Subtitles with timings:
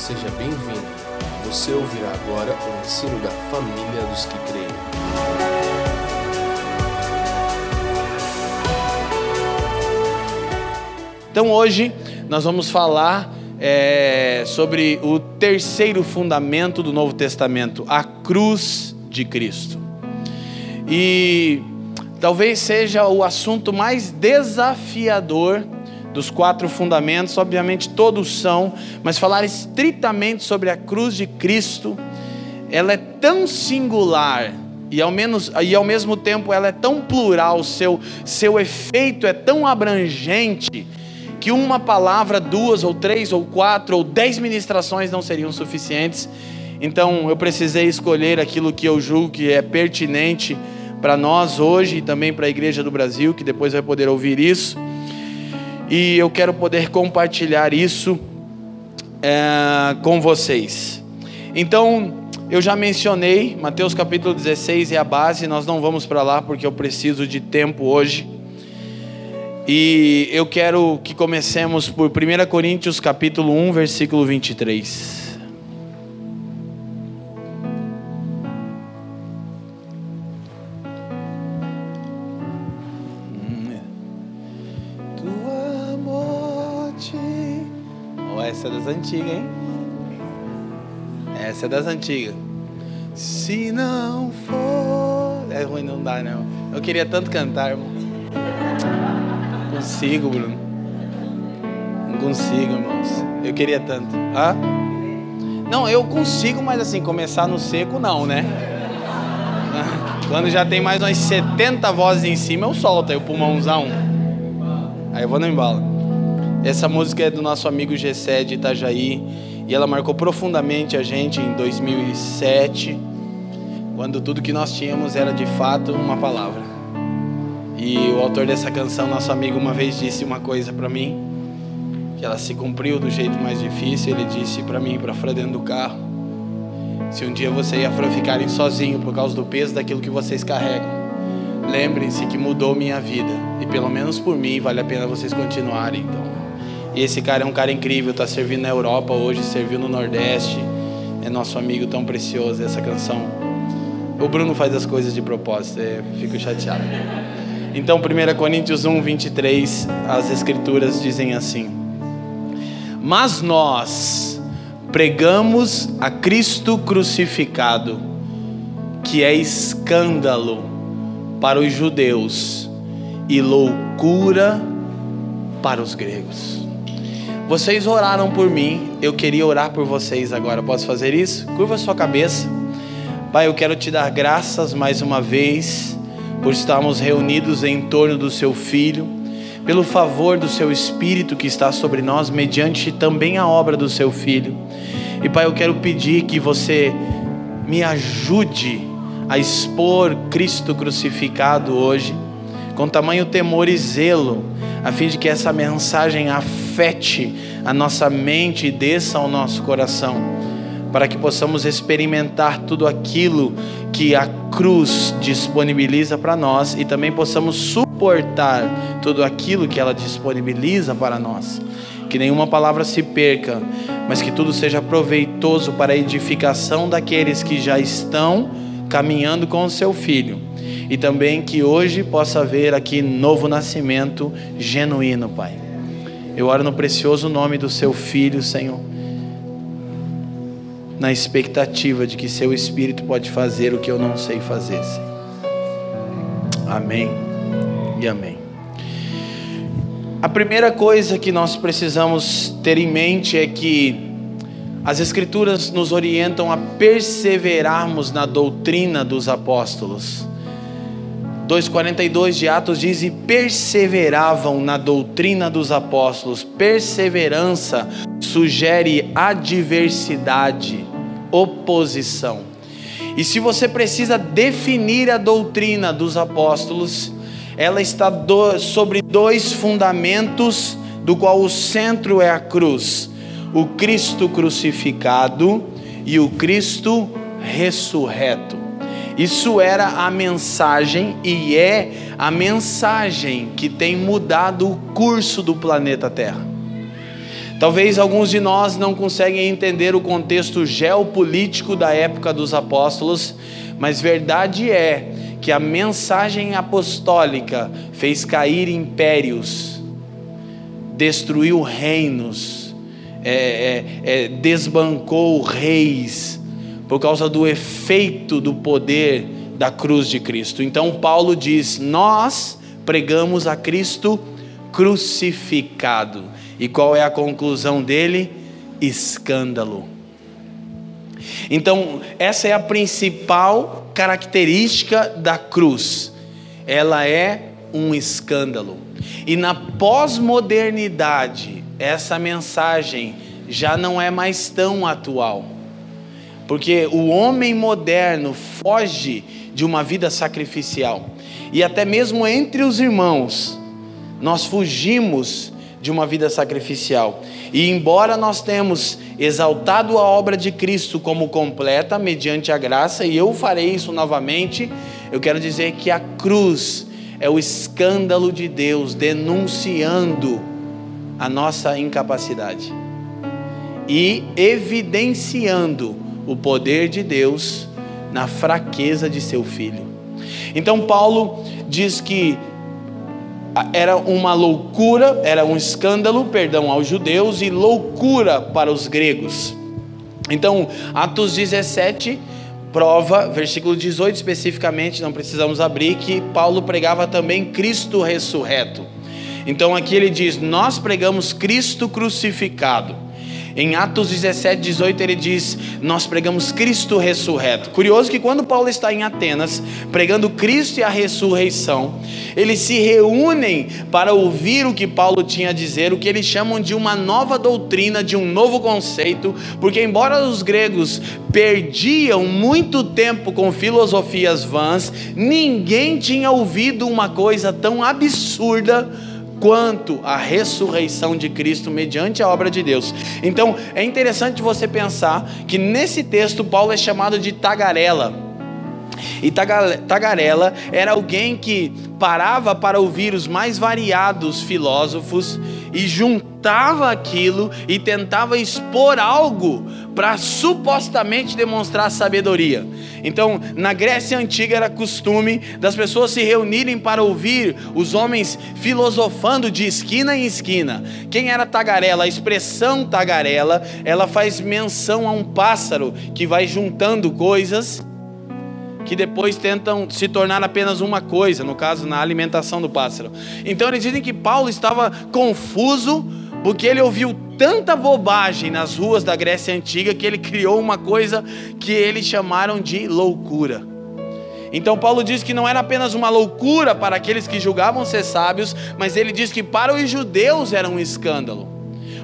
[0.00, 0.80] seja bem-vindo.
[1.44, 4.66] Você ouvirá agora o ensino da família dos que creem.
[11.30, 11.92] Então hoje
[12.30, 19.78] nós vamos falar é, sobre o terceiro fundamento do Novo Testamento, a cruz de Cristo.
[20.88, 21.62] E
[22.18, 25.62] talvez seja o assunto mais desafiador
[26.12, 28.72] dos quatro fundamentos, obviamente todos são,
[29.02, 31.96] mas falar estritamente sobre a cruz de Cristo,
[32.70, 34.52] ela é tão singular
[34.90, 39.32] e ao, menos, e ao mesmo tempo ela é tão plural, seu, seu efeito é
[39.32, 40.86] tão abrangente,
[41.38, 46.28] que uma palavra, duas ou três ou quatro ou dez ministrações não seriam suficientes.
[46.82, 50.56] Então eu precisei escolher aquilo que eu julgo que é pertinente
[51.00, 54.38] para nós hoje e também para a igreja do Brasil, que depois vai poder ouvir
[54.38, 54.76] isso
[55.90, 58.18] e eu quero poder compartilhar isso
[59.20, 61.02] é, com vocês.
[61.54, 66.40] Então, eu já mencionei, Mateus capítulo 16 é a base, nós não vamos para lá
[66.40, 68.26] porque eu preciso de tempo hoje.
[69.66, 75.19] E eu quero que comecemos por 1 Coríntios capítulo 1, versículo 23.
[89.00, 89.48] Antigas, hein?
[91.42, 92.34] Essa é das antigas.
[93.14, 95.46] Se não for.
[95.50, 96.44] É ruim, não dá, não.
[96.70, 97.88] Eu queria tanto cantar, irmão.
[99.74, 100.54] Consigo, Bruno.
[102.10, 103.08] Não consigo, irmãos.
[103.42, 104.14] Eu queria tanto.
[104.36, 104.54] Hã?
[105.70, 108.44] Não, eu consigo, mas assim, começar no seco, não, né?
[110.28, 113.86] Quando já tem mais umas 70 vozes em cima, eu solto aí o pulmãozão.
[115.14, 115.89] Aí eu vou no embalo.
[116.62, 119.22] Essa música é do nosso amigo Gessé de Itajaí
[119.66, 122.98] e ela marcou profundamente a gente em 2007,
[123.96, 126.60] quando tudo que nós tínhamos era de fato uma palavra.
[127.78, 131.18] E o autor dessa canção, nosso amigo, uma vez disse uma coisa para mim,
[132.18, 134.14] que ela se cumpriu do jeito mais difícil.
[134.14, 135.98] Ele disse para mim, para Fran dentro do carro:
[137.10, 140.10] Se um dia você e a Fran ficarem sozinhos por causa do peso daquilo que
[140.10, 140.90] vocês carregam,
[141.70, 143.32] lembrem-se que mudou minha vida.
[143.62, 146.02] E pelo menos por mim vale a pena vocês continuarem.
[146.02, 146.29] Então.
[146.94, 150.58] E esse cara é um cara incrível, está servindo na Europa hoje, serviu no Nordeste.
[151.22, 153.22] É nosso amigo tão precioso essa canção.
[154.18, 156.82] O Bruno faz as coisas de propósito, eu fico chateado.
[157.74, 161.70] Então, 1 Coríntios 1, 23, as escrituras dizem assim:
[163.00, 164.42] Mas nós
[164.90, 168.00] pregamos a Cristo crucificado,
[169.04, 170.64] que é escândalo
[171.40, 172.68] para os judeus
[173.28, 174.60] e loucura
[175.62, 176.59] para os gregos.
[177.50, 180.62] Vocês oraram por mim, eu queria orar por vocês agora.
[180.62, 181.46] Posso fazer isso?
[181.46, 182.48] Curva sua cabeça.
[183.32, 185.98] Pai, eu quero te dar graças mais uma vez
[186.44, 189.04] por estarmos reunidos em torno do seu filho,
[189.66, 194.12] pelo favor do seu espírito que está sobre nós, mediante também a obra do seu
[194.12, 194.56] filho.
[195.20, 196.94] E Pai, eu quero pedir que você
[197.66, 198.80] me ajude
[199.28, 202.14] a expor Cristo crucificado hoje,
[202.80, 204.42] com tamanho temor e zelo
[204.82, 210.16] a fim de que essa mensagem afete a nossa mente e desça ao nosso coração,
[210.90, 213.52] para que possamos experimentar tudo aquilo
[213.92, 218.62] que a cruz disponibiliza para nós e também possamos suportar
[219.02, 221.60] tudo aquilo que ela disponibiliza para nós.
[222.08, 223.60] Que nenhuma palavra se perca,
[224.08, 228.50] mas que tudo seja proveitoso para a edificação daqueles que já estão
[228.88, 230.48] caminhando com o seu filho
[230.90, 235.54] e também que hoje possa haver aqui novo nascimento genuíno, Pai.
[236.36, 238.80] Eu oro no precioso nome do seu filho, Senhor,
[240.98, 245.10] na expectativa de que seu espírito pode fazer o que eu não sei fazer, Senhor.
[246.66, 247.08] Amém
[248.00, 248.36] e amém.
[250.20, 254.10] A primeira coisa que nós precisamos ter em mente é que
[254.84, 260.28] as Escrituras nos orientam a perseverarmos na doutrina dos apóstolos.
[261.50, 266.44] 2,42 de Atos diz: E perseveravam na doutrina dos apóstolos.
[266.44, 267.88] Perseverança
[268.20, 270.86] sugere adversidade,
[271.32, 272.42] oposição.
[273.16, 277.12] E se você precisa definir a doutrina dos apóstolos,
[277.56, 283.10] ela está do, sobre dois fundamentos, do qual o centro é a cruz:
[283.52, 285.64] o Cristo crucificado
[286.06, 287.10] e o Cristo
[287.42, 288.59] ressurreto.
[289.20, 296.08] Isso era a mensagem e é a mensagem que tem mudado o curso do planeta
[296.08, 296.40] Terra.
[297.58, 303.34] Talvez alguns de nós não conseguem entender o contexto geopolítico da época dos apóstolos,
[303.78, 305.12] mas verdade é
[305.42, 309.82] que a mensagem apostólica fez cair impérios,
[310.96, 312.74] destruiu reinos,
[313.22, 316.39] é, é, é, desbancou reis,
[316.90, 319.24] por causa do efeito do poder
[319.56, 320.60] da cruz de Cristo.
[320.60, 324.18] Então, Paulo diz: Nós pregamos a Cristo
[324.72, 326.24] crucificado.
[326.58, 328.32] E qual é a conclusão dele?
[328.80, 329.88] Escândalo.
[331.48, 336.12] Então, essa é a principal característica da cruz.
[336.66, 338.78] Ela é um escândalo.
[339.24, 343.14] E na pós-modernidade, essa mensagem
[343.48, 345.59] já não é mais tão atual.
[346.50, 349.22] Porque o homem moderno foge
[349.54, 351.10] de uma vida sacrificial.
[351.52, 353.56] E até mesmo entre os irmãos,
[354.20, 357.22] nós fugimos de uma vida sacrificial.
[357.52, 363.16] E embora nós temos exaltado a obra de Cristo como completa mediante a graça, e
[363.16, 364.68] eu farei isso novamente,
[365.12, 366.84] eu quero dizer que a cruz
[367.20, 370.40] é o escândalo de Deus denunciando
[371.16, 372.74] a nossa incapacidade
[373.88, 377.68] e evidenciando o poder de Deus
[378.12, 379.86] na fraqueza de seu filho.
[380.54, 382.36] Então Paulo diz que
[383.72, 389.54] era uma loucura, era um escândalo, perdão, aos judeus e loucura para os gregos.
[390.30, 392.18] Então, Atos 17
[392.72, 398.86] prova, versículo 18 especificamente, não precisamos abrir, que Paulo pregava também Cristo ressurreto.
[399.46, 402.94] Então aqui ele diz: Nós pregamos Cristo crucificado.
[403.56, 407.70] Em Atos 17, 18, ele diz: Nós pregamos Cristo ressurreto.
[407.70, 411.94] Curioso que quando Paulo está em Atenas, pregando Cristo e a ressurreição,
[412.36, 416.60] eles se reúnem para ouvir o que Paulo tinha a dizer, o que eles chamam
[416.60, 421.00] de uma nova doutrina, de um novo conceito, porque, embora os gregos
[421.32, 428.88] perdiam muito tempo com filosofias vãs, ninguém tinha ouvido uma coisa tão absurda
[429.40, 432.94] quanto a ressurreição de Cristo mediante a obra de Deus.
[433.22, 438.28] Então, é interessante você pensar que nesse texto Paulo é chamado de tagarela.
[439.22, 445.40] E tagarela era alguém que parava para ouvir os mais variados filósofos
[445.72, 449.64] e juntava aquilo e tentava expor algo
[449.94, 452.66] para supostamente demonstrar sabedoria.
[453.02, 459.50] Então, na Grécia antiga era costume das pessoas se reunirem para ouvir os homens filosofando
[459.50, 460.82] de esquina em esquina.
[461.10, 462.04] Quem era tagarela?
[462.04, 467.84] A expressão tagarela, ela faz menção a um pássaro que vai juntando coisas
[468.84, 473.12] que depois tentam se tornar apenas uma coisa, no caso, na alimentação do pássaro.
[473.44, 476.04] Então eles dizem que Paulo estava confuso
[476.42, 481.24] porque ele ouviu tanta bobagem nas ruas da Grécia Antiga que ele criou uma coisa
[481.58, 483.62] que eles chamaram de loucura.
[484.52, 488.54] Então Paulo diz que não era apenas uma loucura para aqueles que julgavam ser sábios,
[488.78, 491.59] mas ele diz que para os judeus era um escândalo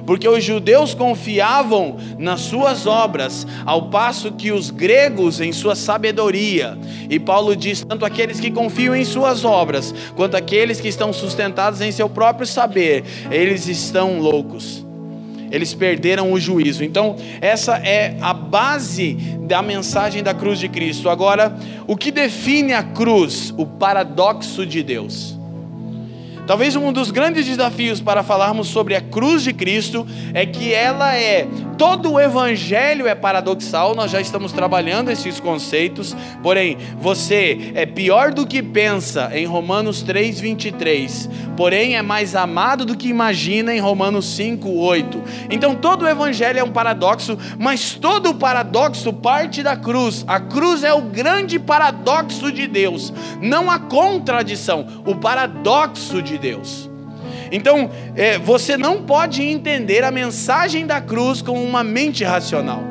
[0.07, 6.77] porque os judeus confiavam nas suas obras, ao passo que os gregos em sua sabedoria.
[7.09, 11.81] E Paulo diz: tanto aqueles que confiam em suas obras, quanto aqueles que estão sustentados
[11.81, 14.85] em seu próprio saber, eles estão loucos.
[15.51, 16.83] Eles perderam o juízo.
[16.83, 21.09] Então, essa é a base da mensagem da cruz de Cristo.
[21.09, 23.53] Agora, o que define a cruz?
[23.57, 25.36] O paradoxo de Deus.
[26.47, 31.13] Talvez um dos grandes desafios para falarmos sobre a cruz de Cristo é que ela
[31.13, 31.45] é
[31.77, 38.33] todo o evangelho é paradoxal, nós já estamos trabalhando esses conceitos, porém, você é pior
[38.33, 41.29] do que pensa em Romanos 3:23.
[41.55, 45.21] Porém, é mais amado do que imagina em Romanos 5:8.
[45.49, 50.23] Então, todo o evangelho é um paradoxo, mas todo o paradoxo parte da cruz.
[50.27, 56.89] A cruz é o grande paradoxo de Deus, não a contradição, o paradoxo de Deus.
[57.51, 62.83] Então, é, você não pode entender a mensagem da cruz com uma mente racional.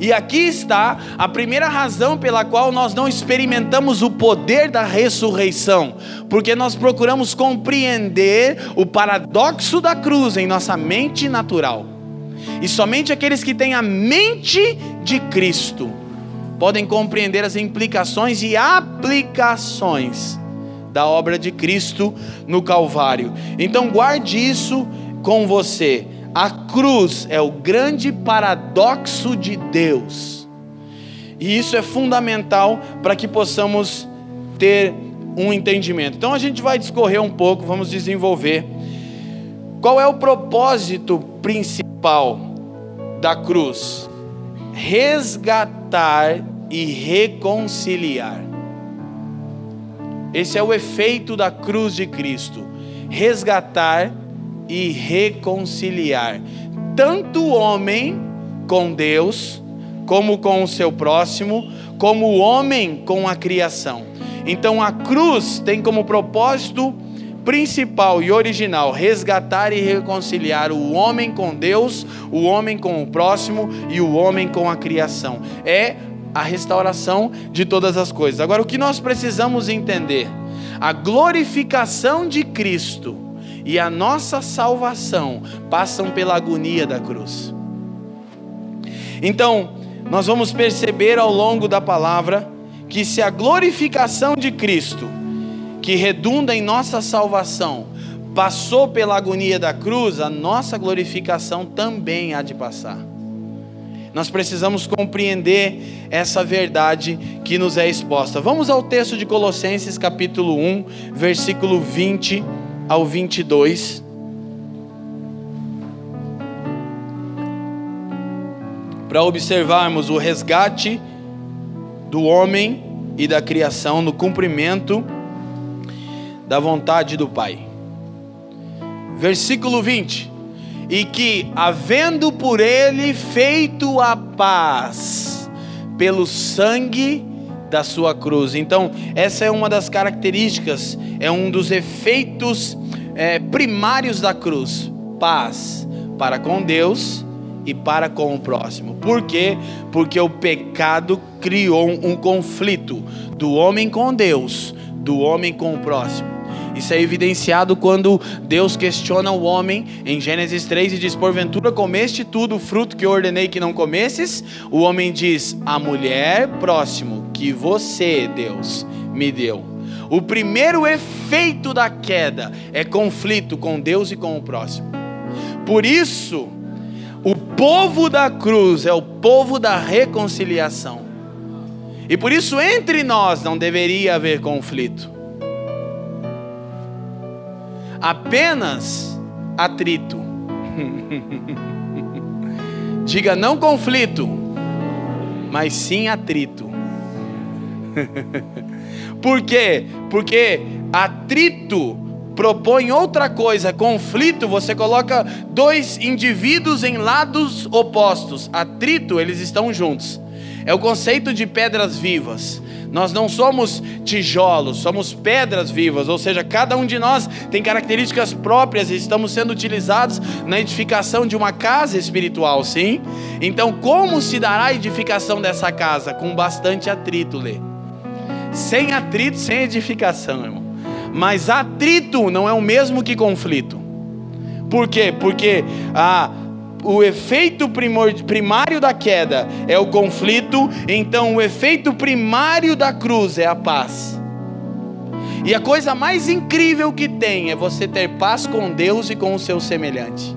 [0.00, 5.96] E aqui está a primeira razão pela qual nós não experimentamos o poder da ressurreição,
[6.28, 11.86] porque nós procuramos compreender o paradoxo da cruz em nossa mente natural.
[12.60, 15.90] E somente aqueles que têm a mente de Cristo
[16.58, 20.38] podem compreender as implicações e aplicações
[20.94, 22.14] da obra de Cristo
[22.46, 23.32] no Calvário.
[23.58, 24.86] Então guarde isso
[25.24, 26.06] com você.
[26.32, 30.48] A cruz é o grande paradoxo de Deus.
[31.40, 34.08] E isso é fundamental para que possamos
[34.56, 34.94] ter
[35.36, 36.16] um entendimento.
[36.16, 38.64] Então a gente vai discorrer um pouco, vamos desenvolver.
[39.80, 42.38] Qual é o propósito principal
[43.20, 44.08] da cruz:
[44.72, 46.36] resgatar
[46.70, 48.53] e reconciliar.
[50.34, 52.66] Esse é o efeito da cruz de Cristo:
[53.08, 54.12] resgatar
[54.68, 56.40] e reconciliar
[56.96, 58.20] tanto o homem
[58.68, 59.62] com Deus,
[60.06, 64.04] como com o seu próximo, como o homem com a criação.
[64.46, 66.94] Então a cruz tem como propósito
[67.44, 73.68] principal e original resgatar e reconciliar o homem com Deus, o homem com o próximo
[73.90, 75.40] e o homem com a criação.
[75.64, 75.96] É
[76.34, 78.40] a restauração de todas as coisas.
[78.40, 80.28] Agora, o que nós precisamos entender?
[80.80, 83.16] A glorificação de Cristo
[83.64, 87.54] e a nossa salvação passam pela agonia da cruz.
[89.22, 89.70] Então,
[90.10, 92.48] nós vamos perceber ao longo da palavra
[92.88, 95.08] que se a glorificação de Cristo,
[95.80, 97.86] que redunda em nossa salvação,
[98.34, 103.13] passou pela agonia da cruz, a nossa glorificação também há de passar.
[104.14, 108.40] Nós precisamos compreender essa verdade que nos é exposta.
[108.40, 112.44] Vamos ao texto de Colossenses, capítulo 1, versículo 20
[112.88, 114.04] ao 22.
[119.08, 121.00] Para observarmos o resgate
[122.08, 122.84] do homem
[123.18, 125.04] e da criação no cumprimento
[126.46, 127.66] da vontade do Pai.
[129.16, 130.33] Versículo 20
[130.94, 135.50] e que, havendo por ele feito a paz
[135.98, 137.26] pelo sangue
[137.68, 138.54] da sua cruz.
[138.54, 142.78] Então, essa é uma das características, é um dos efeitos
[143.16, 145.84] é, primários da cruz: paz
[146.16, 147.24] para com Deus
[147.66, 148.94] e para com o próximo.
[148.94, 149.58] Por quê?
[149.90, 153.02] Porque o pecado criou um conflito
[153.36, 156.33] do homem com Deus, do homem com o próximo.
[156.74, 162.24] Isso é evidenciado quando Deus questiona o homem em Gênesis 3 e diz: Porventura comeste
[162.24, 164.42] tudo o fruto que eu ordenei que não comesses?
[164.70, 169.64] O homem diz: A mulher próximo que você, Deus, me deu.
[170.10, 174.90] O primeiro efeito da queda é conflito com Deus e com o próximo.
[175.64, 176.48] Por isso,
[177.22, 181.02] o povo da cruz é o povo da reconciliação.
[182.08, 185.13] E por isso, entre nós não deveria haver conflito
[188.04, 189.18] apenas
[189.56, 190.20] atrito.
[193.06, 194.28] Diga não conflito,
[195.50, 196.70] mas sim atrito.
[199.22, 199.86] Por quê?
[200.10, 200.60] Porque
[200.92, 201.96] atrito
[202.36, 208.50] propõe outra coisa, conflito, você coloca dois indivíduos em lados opostos.
[208.52, 210.20] Atrito, eles estão juntos.
[210.66, 212.60] É o conceito de pedras vivas.
[212.94, 218.32] Nós não somos tijolos, somos pedras vivas, ou seja, cada um de nós tem características
[218.32, 223.00] próprias e estamos sendo utilizados na edificação de uma casa espiritual, sim?
[223.40, 226.14] Então, como se dará a edificação dessa casa?
[226.14, 227.56] Com bastante atrito, Lê.
[228.52, 230.62] Sem atrito, sem edificação, irmão.
[231.12, 233.76] Mas atrito não é o mesmo que conflito.
[234.70, 235.12] Por quê?
[235.18, 236.26] Porque a.
[236.26, 236.43] Ah,
[236.84, 243.46] o efeito primário da queda é o conflito, então o efeito primário da cruz é
[243.46, 244.20] a paz.
[245.44, 249.34] E a coisa mais incrível que tem é você ter paz com Deus e com
[249.34, 250.34] o seu semelhante.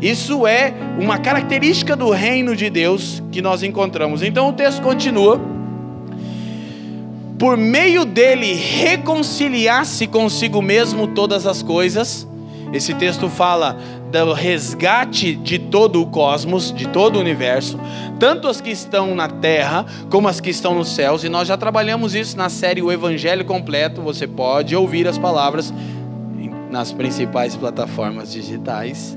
[0.00, 4.22] Isso é uma característica do reino de Deus que nós encontramos.
[4.22, 5.40] Então o texto continua.
[7.38, 12.28] Por meio dele reconciliar-se consigo mesmo todas as coisas.
[12.72, 13.78] Esse texto fala
[14.10, 17.78] do resgate de todo o cosmos, de todo o universo,
[18.18, 21.56] tanto as que estão na terra como as que estão nos céus, e nós já
[21.56, 24.00] trabalhamos isso na série O Evangelho Completo.
[24.02, 25.72] Você pode ouvir as palavras
[26.70, 29.16] nas principais plataformas digitais.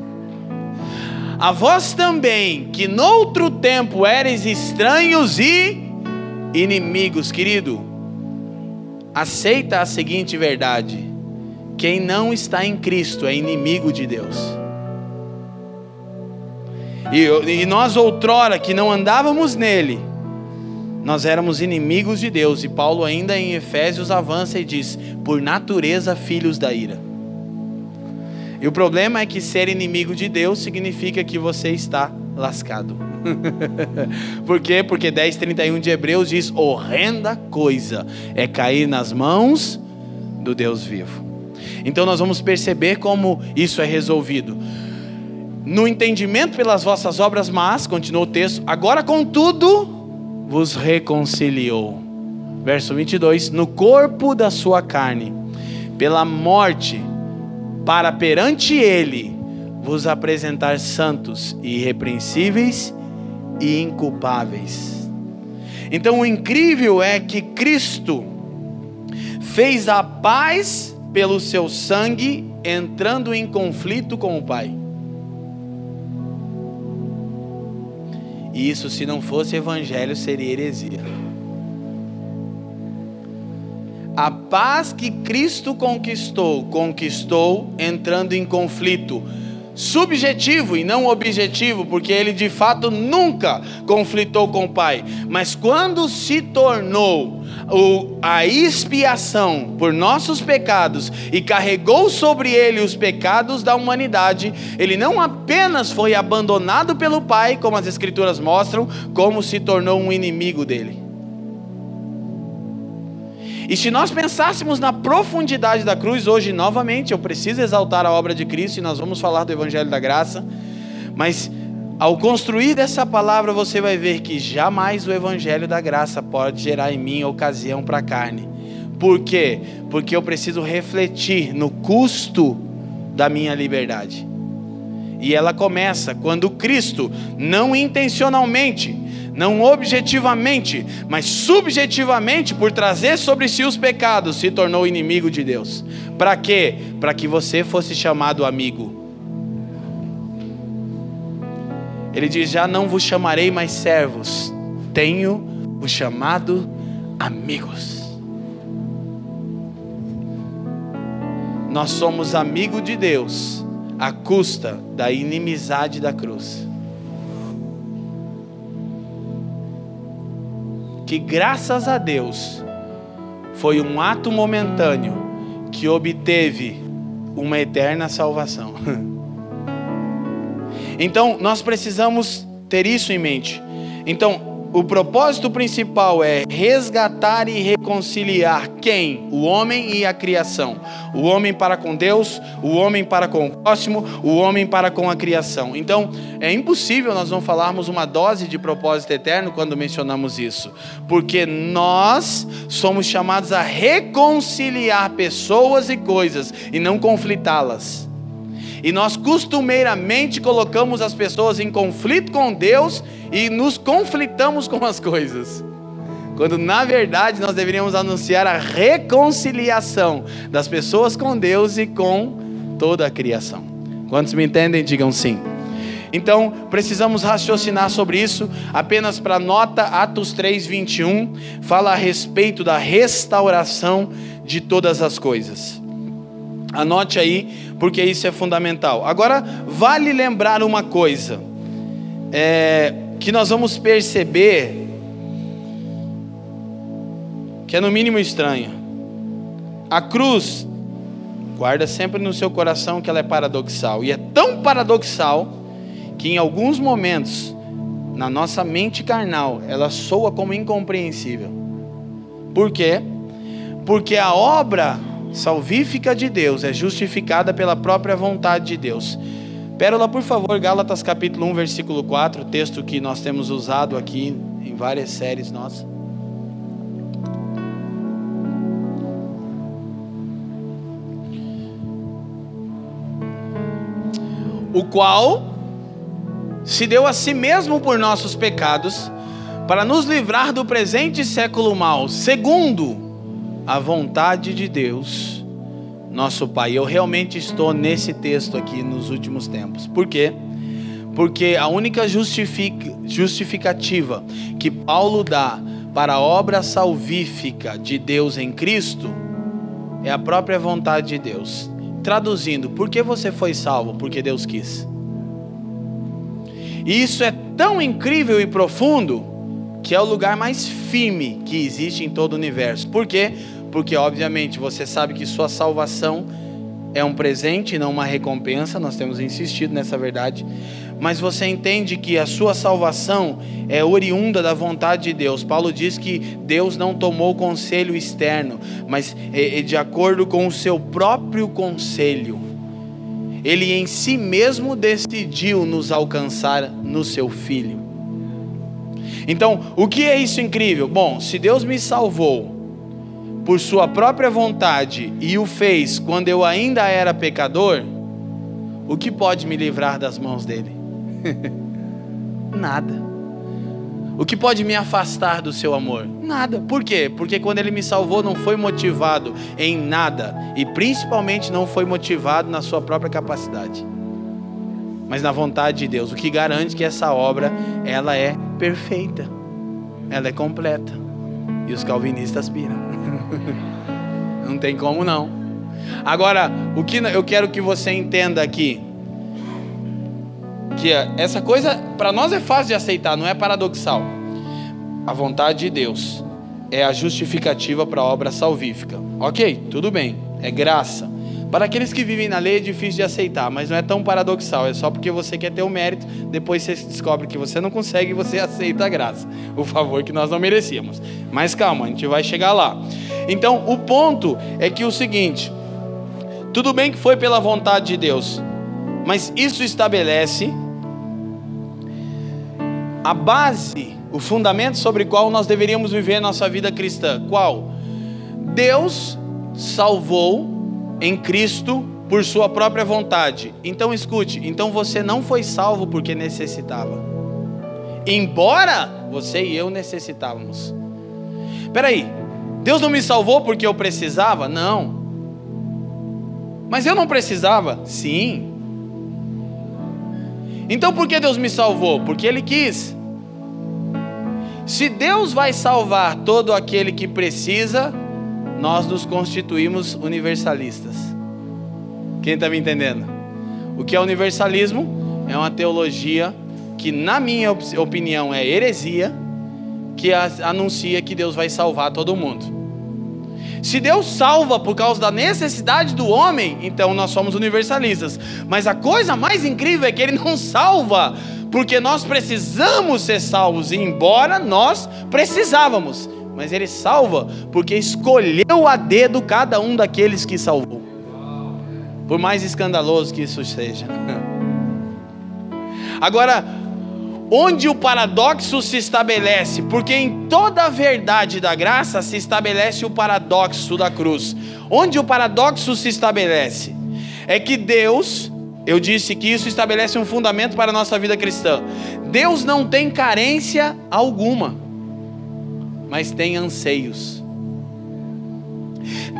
[1.40, 5.82] A vós também, que noutro tempo eres estranhos e
[6.54, 7.82] inimigos, querido,
[9.14, 11.10] aceita a seguinte verdade:
[11.78, 14.60] quem não está em Cristo é inimigo de Deus.
[17.12, 20.00] E, e nós, outrora, que não andávamos nele,
[21.04, 22.64] nós éramos inimigos de Deus.
[22.64, 27.00] E Paulo, ainda em Efésios, avança e diz: por natureza, filhos da ira.
[28.62, 32.96] E o problema é que ser inimigo de Deus significa que você está lascado.
[34.46, 34.84] Por quê?
[34.84, 39.80] Porque 10:31 de Hebreus diz: horrenda coisa é cair nas mãos
[40.42, 41.26] do Deus vivo.
[41.84, 44.58] Então nós vamos perceber como isso é resolvido
[45.66, 52.02] no entendimento pelas vossas obras mas continua o texto, agora contudo vos reconciliou.
[52.64, 55.34] Verso 22, no corpo da sua carne,
[55.98, 57.02] pela morte,
[57.86, 59.36] para perante ele
[59.82, 62.94] vos apresentar santos, irrepreensíveis
[63.62, 65.10] e inculpáveis.
[65.92, 68.24] Então o incrível é que Cristo
[69.42, 74.72] fez a paz pelo seu sangue, entrando em conflito com o Pai.
[78.60, 81.00] Isso, se não fosse evangelho, seria heresia.
[84.16, 89.24] A paz que Cristo conquistou, conquistou entrando em conflito
[89.74, 95.06] subjetivo e não objetivo, porque ele de fato nunca conflitou com o Pai.
[95.30, 97.39] Mas quando se tornou
[98.22, 105.22] a expiação por nossos pecados e carregou sobre ele os pecados da humanidade, ele não
[105.22, 111.10] apenas foi abandonado pelo Pai, como as Escrituras mostram, como se tornou um inimigo dele.
[113.70, 118.34] E se nós pensássemos na profundidade da cruz, hoje, novamente, eu preciso exaltar a obra
[118.34, 120.44] de Cristo e nós vamos falar do Evangelho da Graça,
[121.16, 121.52] mas
[122.00, 126.94] ao construir dessa palavra, você vai ver que jamais o Evangelho da Graça pode gerar
[126.94, 128.48] em mim ocasião para a carne.
[128.98, 129.60] Por quê?
[129.90, 132.58] Porque eu preciso refletir no custo
[133.16, 134.26] da minha liberdade.
[135.20, 138.98] E ela começa quando Cristo, não intencionalmente,
[139.34, 145.84] não objetivamente, mas subjetivamente, por trazer sobre si os pecados, se tornou inimigo de Deus.
[146.18, 146.76] Para quê?
[147.02, 148.99] Para que você fosse chamado amigo.
[152.14, 154.54] Ele diz: Já não vos chamarei mais servos,
[154.94, 156.70] tenho vos chamado
[157.20, 158.00] amigos.
[161.70, 163.66] Nós somos amigos de Deus
[164.00, 166.70] à custa da inimizade da cruz.
[171.10, 172.64] que graças a Deus
[173.56, 175.12] foi um ato momentâneo
[175.72, 176.80] que obteve
[177.36, 178.76] uma eterna salvação.
[181.00, 183.62] Então, nós precisamos ter isso em mente.
[184.06, 189.28] Então, o propósito principal é resgatar e reconciliar quem?
[189.32, 190.80] O homem e a criação.
[191.16, 195.10] O homem para com Deus, o homem para com o próximo, o homem para com
[195.10, 195.76] a criação.
[195.76, 200.72] Então, é impossível nós não falarmos uma dose de propósito eterno quando mencionamos isso,
[201.08, 208.09] porque nós somos chamados a reconciliar pessoas e coisas e não conflitá-las.
[208.84, 215.00] E nós costumeiramente colocamos as pessoas em conflito com Deus e nos conflitamos com as
[215.00, 215.64] coisas.
[216.38, 223.06] Quando na verdade nós deveríamos anunciar a reconciliação das pessoas com Deus e com toda
[223.06, 223.64] a criação.
[224.10, 225.38] Quantos me entendem, digam sim.
[226.12, 228.50] Então, precisamos raciocinar sobre isso.
[228.74, 234.10] Apenas para nota, Atos 3:21 fala a respeito da restauração
[234.44, 235.80] de todas as coisas.
[236.74, 239.06] Anote aí, porque isso é fundamental.
[239.06, 241.40] Agora, vale lembrar uma coisa.
[242.32, 244.88] É, que nós vamos perceber
[247.68, 248.72] que é no mínimo estranha.
[249.90, 250.68] A cruz,
[251.58, 254.04] guarda sempre no seu coração que ela é paradoxal.
[254.04, 255.48] E é tão paradoxal
[256.18, 257.56] que em alguns momentos,
[258.16, 261.50] na nossa mente carnal, ela soa como incompreensível.
[262.54, 263.02] Por quê?
[263.86, 265.00] Porque a obra
[265.34, 269.18] salvífica de Deus é justificada pela própria vontade de Deus.
[269.78, 274.76] Pérola, por favor, Gálatas capítulo 1, versículo 4, texto que nós temos usado aqui em
[274.76, 275.88] várias séries nossas.
[284.74, 285.56] O qual
[286.64, 289.12] se deu a si mesmo por nossos pecados,
[289.68, 293.09] para nos livrar do presente século mal, segundo
[293.70, 295.46] a vontade de Deus
[296.10, 296.76] nosso Pai.
[296.76, 299.86] Eu realmente estou nesse texto aqui nos últimos tempos.
[299.86, 300.34] Por quê?
[301.16, 304.24] Porque a única justificativa
[304.60, 305.60] que Paulo dá
[305.94, 309.08] para a obra salvífica de Deus em Cristo
[310.04, 311.70] é a própria vontade de Deus.
[312.02, 313.94] Traduzindo, por que você foi salvo?
[313.94, 314.88] Porque Deus quis.
[316.88, 319.24] E isso é tão incrível e profundo
[319.84, 322.88] que é o lugar mais firme que existe em todo o universo.
[322.88, 323.32] Por quê?
[323.96, 326.26] Obviamente você sabe que sua salvação
[326.94, 330.46] é um presente e não uma recompensa, nós temos insistido nessa verdade,
[331.00, 335.44] mas você entende que a sua salvação é oriunda da vontade de Deus.
[335.44, 340.52] Paulo diz que Deus não tomou conselho externo, mas é, é de acordo com o
[340.52, 342.40] seu próprio conselho.
[343.44, 347.80] Ele em si mesmo decidiu nos alcançar no seu filho.
[349.28, 350.88] Então, o que é isso incrível?
[350.88, 352.59] Bom, se Deus me salvou,
[353.50, 357.84] por sua própria vontade e o fez quando eu ainda era pecador,
[358.88, 360.72] o que pode me livrar das mãos dele?
[362.56, 362.94] Nada.
[364.20, 366.06] O que pode me afastar do seu amor?
[366.22, 366.60] Nada.
[366.60, 367.12] Por quê?
[367.18, 372.52] Porque quando ele me salvou, não foi motivado em nada e principalmente não foi motivado
[372.52, 373.84] na sua própria capacidade,
[375.08, 376.12] mas na vontade de Deus.
[376.12, 377.52] O que garante que essa obra
[377.84, 379.28] ela é perfeita,
[380.08, 380.94] ela é completa.
[381.68, 382.99] E os calvinistas piram.
[384.48, 385.30] não tem como não.
[386.04, 388.82] Agora, o que eu quero que você entenda aqui
[390.78, 394.02] que essa coisa para nós é fácil de aceitar, não é paradoxal.
[395.06, 396.24] A vontade de Deus
[396.72, 399.00] é a justificativa para a obra salvífica.
[399.20, 401.10] Ok, tudo bem, é graça.
[401.52, 404.68] Para aqueles que vivem na lei é difícil de aceitar, mas não é tão paradoxal,
[404.68, 408.12] é só porque você quer ter o mérito, depois você descobre que você não consegue
[408.12, 411.02] e você aceita a graça, o favor que nós não merecíamos.
[411.32, 412.80] Mas calma, a gente vai chegar lá.
[413.28, 415.52] Então, o ponto é que o seguinte:
[416.54, 418.40] tudo bem que foi pela vontade de Deus,
[419.08, 420.54] mas isso estabelece
[423.04, 427.26] a base, o fundamento sobre qual nós deveríamos viver nossa vida cristã.
[427.28, 427.72] Qual?
[428.54, 429.18] Deus
[429.56, 430.59] salvou
[431.02, 433.54] em Cristo por sua própria vontade.
[433.64, 437.00] Então escute, então você não foi salvo porque necessitava.
[438.06, 440.74] Embora você e eu necessitávamos.
[441.72, 442.08] Peraí,
[442.64, 444.48] Deus não me salvou porque eu precisava?
[444.50, 445.00] Não.
[446.70, 447.80] Mas eu não precisava?
[447.86, 448.48] Sim.
[450.68, 452.00] Então por que Deus me salvou?
[452.02, 452.96] Porque Ele quis.
[454.66, 457.92] Se Deus vai salvar todo aquele que precisa,
[458.60, 460.96] nós nos constituímos universalistas.
[462.22, 463.06] Quem está me entendendo?
[463.78, 465.26] O que é universalismo?
[465.28, 466.34] É uma teologia
[466.78, 469.14] que, na minha opinião, é heresia,
[469.96, 472.60] que anuncia que Deus vai salvar todo mundo.
[473.62, 478.20] Se Deus salva por causa da necessidade do homem, então nós somos universalistas.
[478.48, 481.16] Mas a coisa mais incrível é que Ele não salva
[481.52, 486.10] porque nós precisamos ser salvos, embora nós precisávamos.
[486.36, 490.82] Mas Ele salva porque escolheu a dedo cada um daqueles que salvou.
[492.08, 493.86] Por mais escandaloso que isso seja.
[496.02, 496.44] Agora,
[497.32, 502.90] onde o paradoxo se estabelece, porque em toda a verdade da graça se estabelece o
[502.90, 504.36] paradoxo da cruz.
[504.70, 506.76] Onde o paradoxo se estabelece
[507.28, 508.32] é que Deus,
[508.66, 511.62] eu disse que isso estabelece um fundamento para a nossa vida cristã.
[512.10, 514.56] Deus não tem carência alguma,
[515.90, 517.24] mas tem anseios.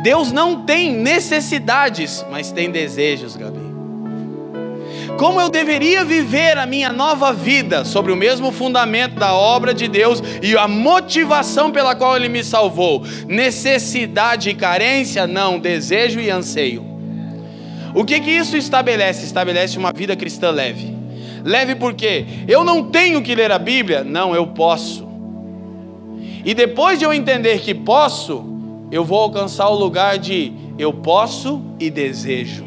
[0.02, 3.70] Deus não tem necessidades, mas tem desejos, Gabi
[5.20, 9.86] como eu deveria viver a minha nova vida sobre o mesmo fundamento da obra de
[9.86, 13.04] Deus e a motivação pela qual Ele me salvou.
[13.28, 15.26] Necessidade e carência?
[15.26, 16.86] Não, desejo e anseio.
[17.94, 19.26] O que que isso estabelece?
[19.26, 20.96] Estabelece uma vida cristã leve.
[21.44, 24.02] Leve porque eu não tenho que ler a Bíblia?
[24.02, 25.06] Não, eu posso.
[26.44, 28.44] E depois de eu entender que posso,
[28.90, 32.64] eu vou alcançar o lugar de eu posso e desejo.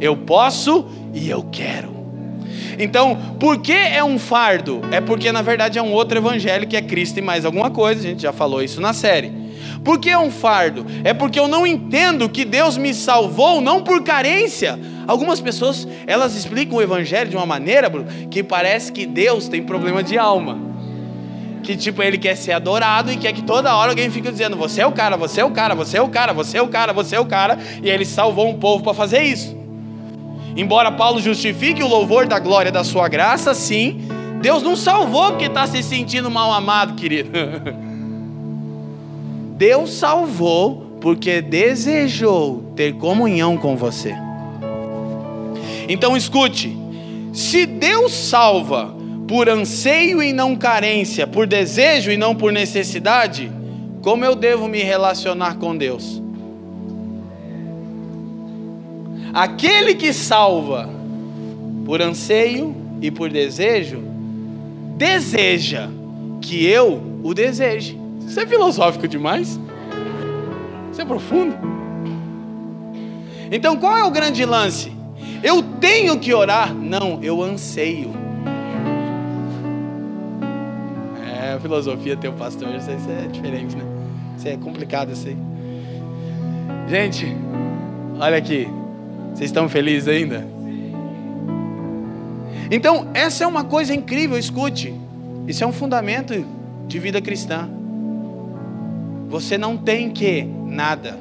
[0.00, 1.90] Eu posso e eu quero.
[2.78, 4.80] Então, por que é um fardo?
[4.90, 8.00] É porque na verdade é um outro evangelho que é Cristo e mais alguma coisa,
[8.00, 9.32] a gente já falou isso na série.
[9.84, 10.86] Por que é um fardo?
[11.04, 14.78] É porque eu não entendo que Deus me salvou não por carência.
[15.06, 17.90] Algumas pessoas, elas explicam o evangelho de uma maneira,
[18.30, 20.69] que parece que Deus tem problema de alma.
[21.62, 24.80] Que tipo, ele quer ser adorado e quer que toda hora alguém fique dizendo: "Você
[24.80, 26.92] é o cara, você é o cara, você é o cara, você é o cara,
[26.92, 29.56] você é o cara", e ele salvou um povo para fazer isso.
[30.56, 34.00] Embora Paulo justifique o louvor da glória da sua graça, sim,
[34.40, 37.30] Deus não salvou porque está se sentindo mal amado, querido.
[39.56, 44.14] Deus salvou porque desejou ter comunhão com você.
[45.88, 46.76] Então escute:
[47.32, 48.94] se Deus salva
[49.30, 53.48] por anseio e não carência, por desejo e não por necessidade,
[54.02, 56.20] como eu devo me relacionar com Deus?
[59.32, 60.90] Aquele que salva
[61.84, 64.02] por anseio e por desejo,
[64.96, 65.88] deseja
[66.40, 67.96] que eu o deseje.
[68.26, 69.60] Isso é filosófico demais?
[70.90, 71.54] Isso é profundo?
[73.52, 74.92] Então qual é o grande lance?
[75.40, 76.74] Eu tenho que orar?
[76.74, 78.29] Não, eu anseio.
[81.54, 83.84] A filosofia ter um pastor, isso é diferente, né?
[84.36, 85.36] Isso é complicado isso aí.
[86.88, 87.36] Gente,
[88.18, 88.68] olha aqui.
[89.34, 90.46] Vocês estão felizes ainda?
[92.70, 94.94] Então, essa é uma coisa incrível, escute.
[95.46, 96.44] Isso é um fundamento
[96.86, 97.68] de vida cristã.
[99.28, 101.18] Você não tem que nada.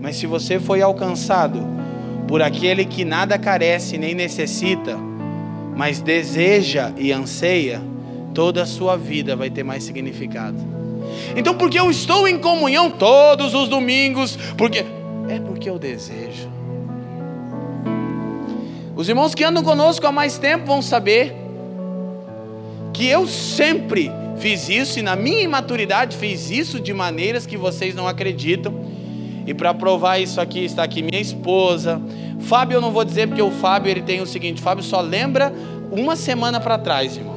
[0.00, 1.60] Mas se você foi alcançado
[2.28, 4.96] por aquele que nada carece nem necessita,
[5.76, 7.80] mas deseja e anseia,
[8.34, 10.58] toda a sua vida vai ter mais significado.
[11.36, 14.84] Então, porque eu estou em comunhão todos os domingos, porque
[15.28, 16.50] é porque eu desejo.
[18.96, 21.34] Os irmãos que andam conosco há mais tempo vão saber
[22.92, 27.94] que eu sempre fiz isso e na minha imaturidade fiz isso de maneiras que vocês
[27.94, 28.72] não acreditam.
[29.46, 32.00] E para provar isso aqui está aqui minha esposa.
[32.40, 35.52] Fábio eu não vou dizer porque o Fábio ele tem o seguinte, Fábio só lembra
[35.90, 37.33] uma semana para trás, irmão.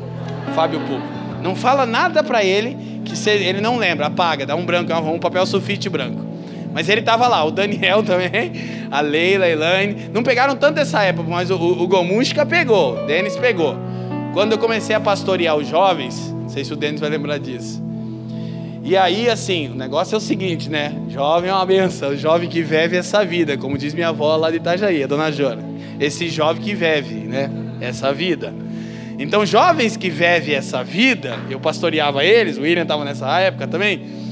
[0.54, 1.02] Fábio Pupo.
[1.42, 5.46] Não fala nada para ele que ele não lembra, apaga, dá um branco, um papel
[5.46, 6.26] sulfite branco.
[6.74, 8.52] Mas ele estava lá, o Daniel também,
[8.92, 10.10] a Leila, a Elaine.
[10.14, 13.76] Não pegaram tanto essa época, mas o, o Gomushka pegou, o Denis pegou.
[14.34, 17.84] Quando eu comecei a pastorear os jovens, não sei se o Denis vai lembrar disso.
[18.84, 20.94] E aí, assim, o negócio é o seguinte, né?
[21.10, 24.50] Jovem é uma benção, o jovem que vive essa vida, como diz minha avó lá
[24.50, 25.64] de Itajaí, a dona Jona.
[26.00, 27.50] Esse jovem que vive, né?
[27.82, 28.54] Essa vida.
[29.20, 34.28] Então, jovens que vivem essa vida, eu pastoreava eles, o William estava nessa época também.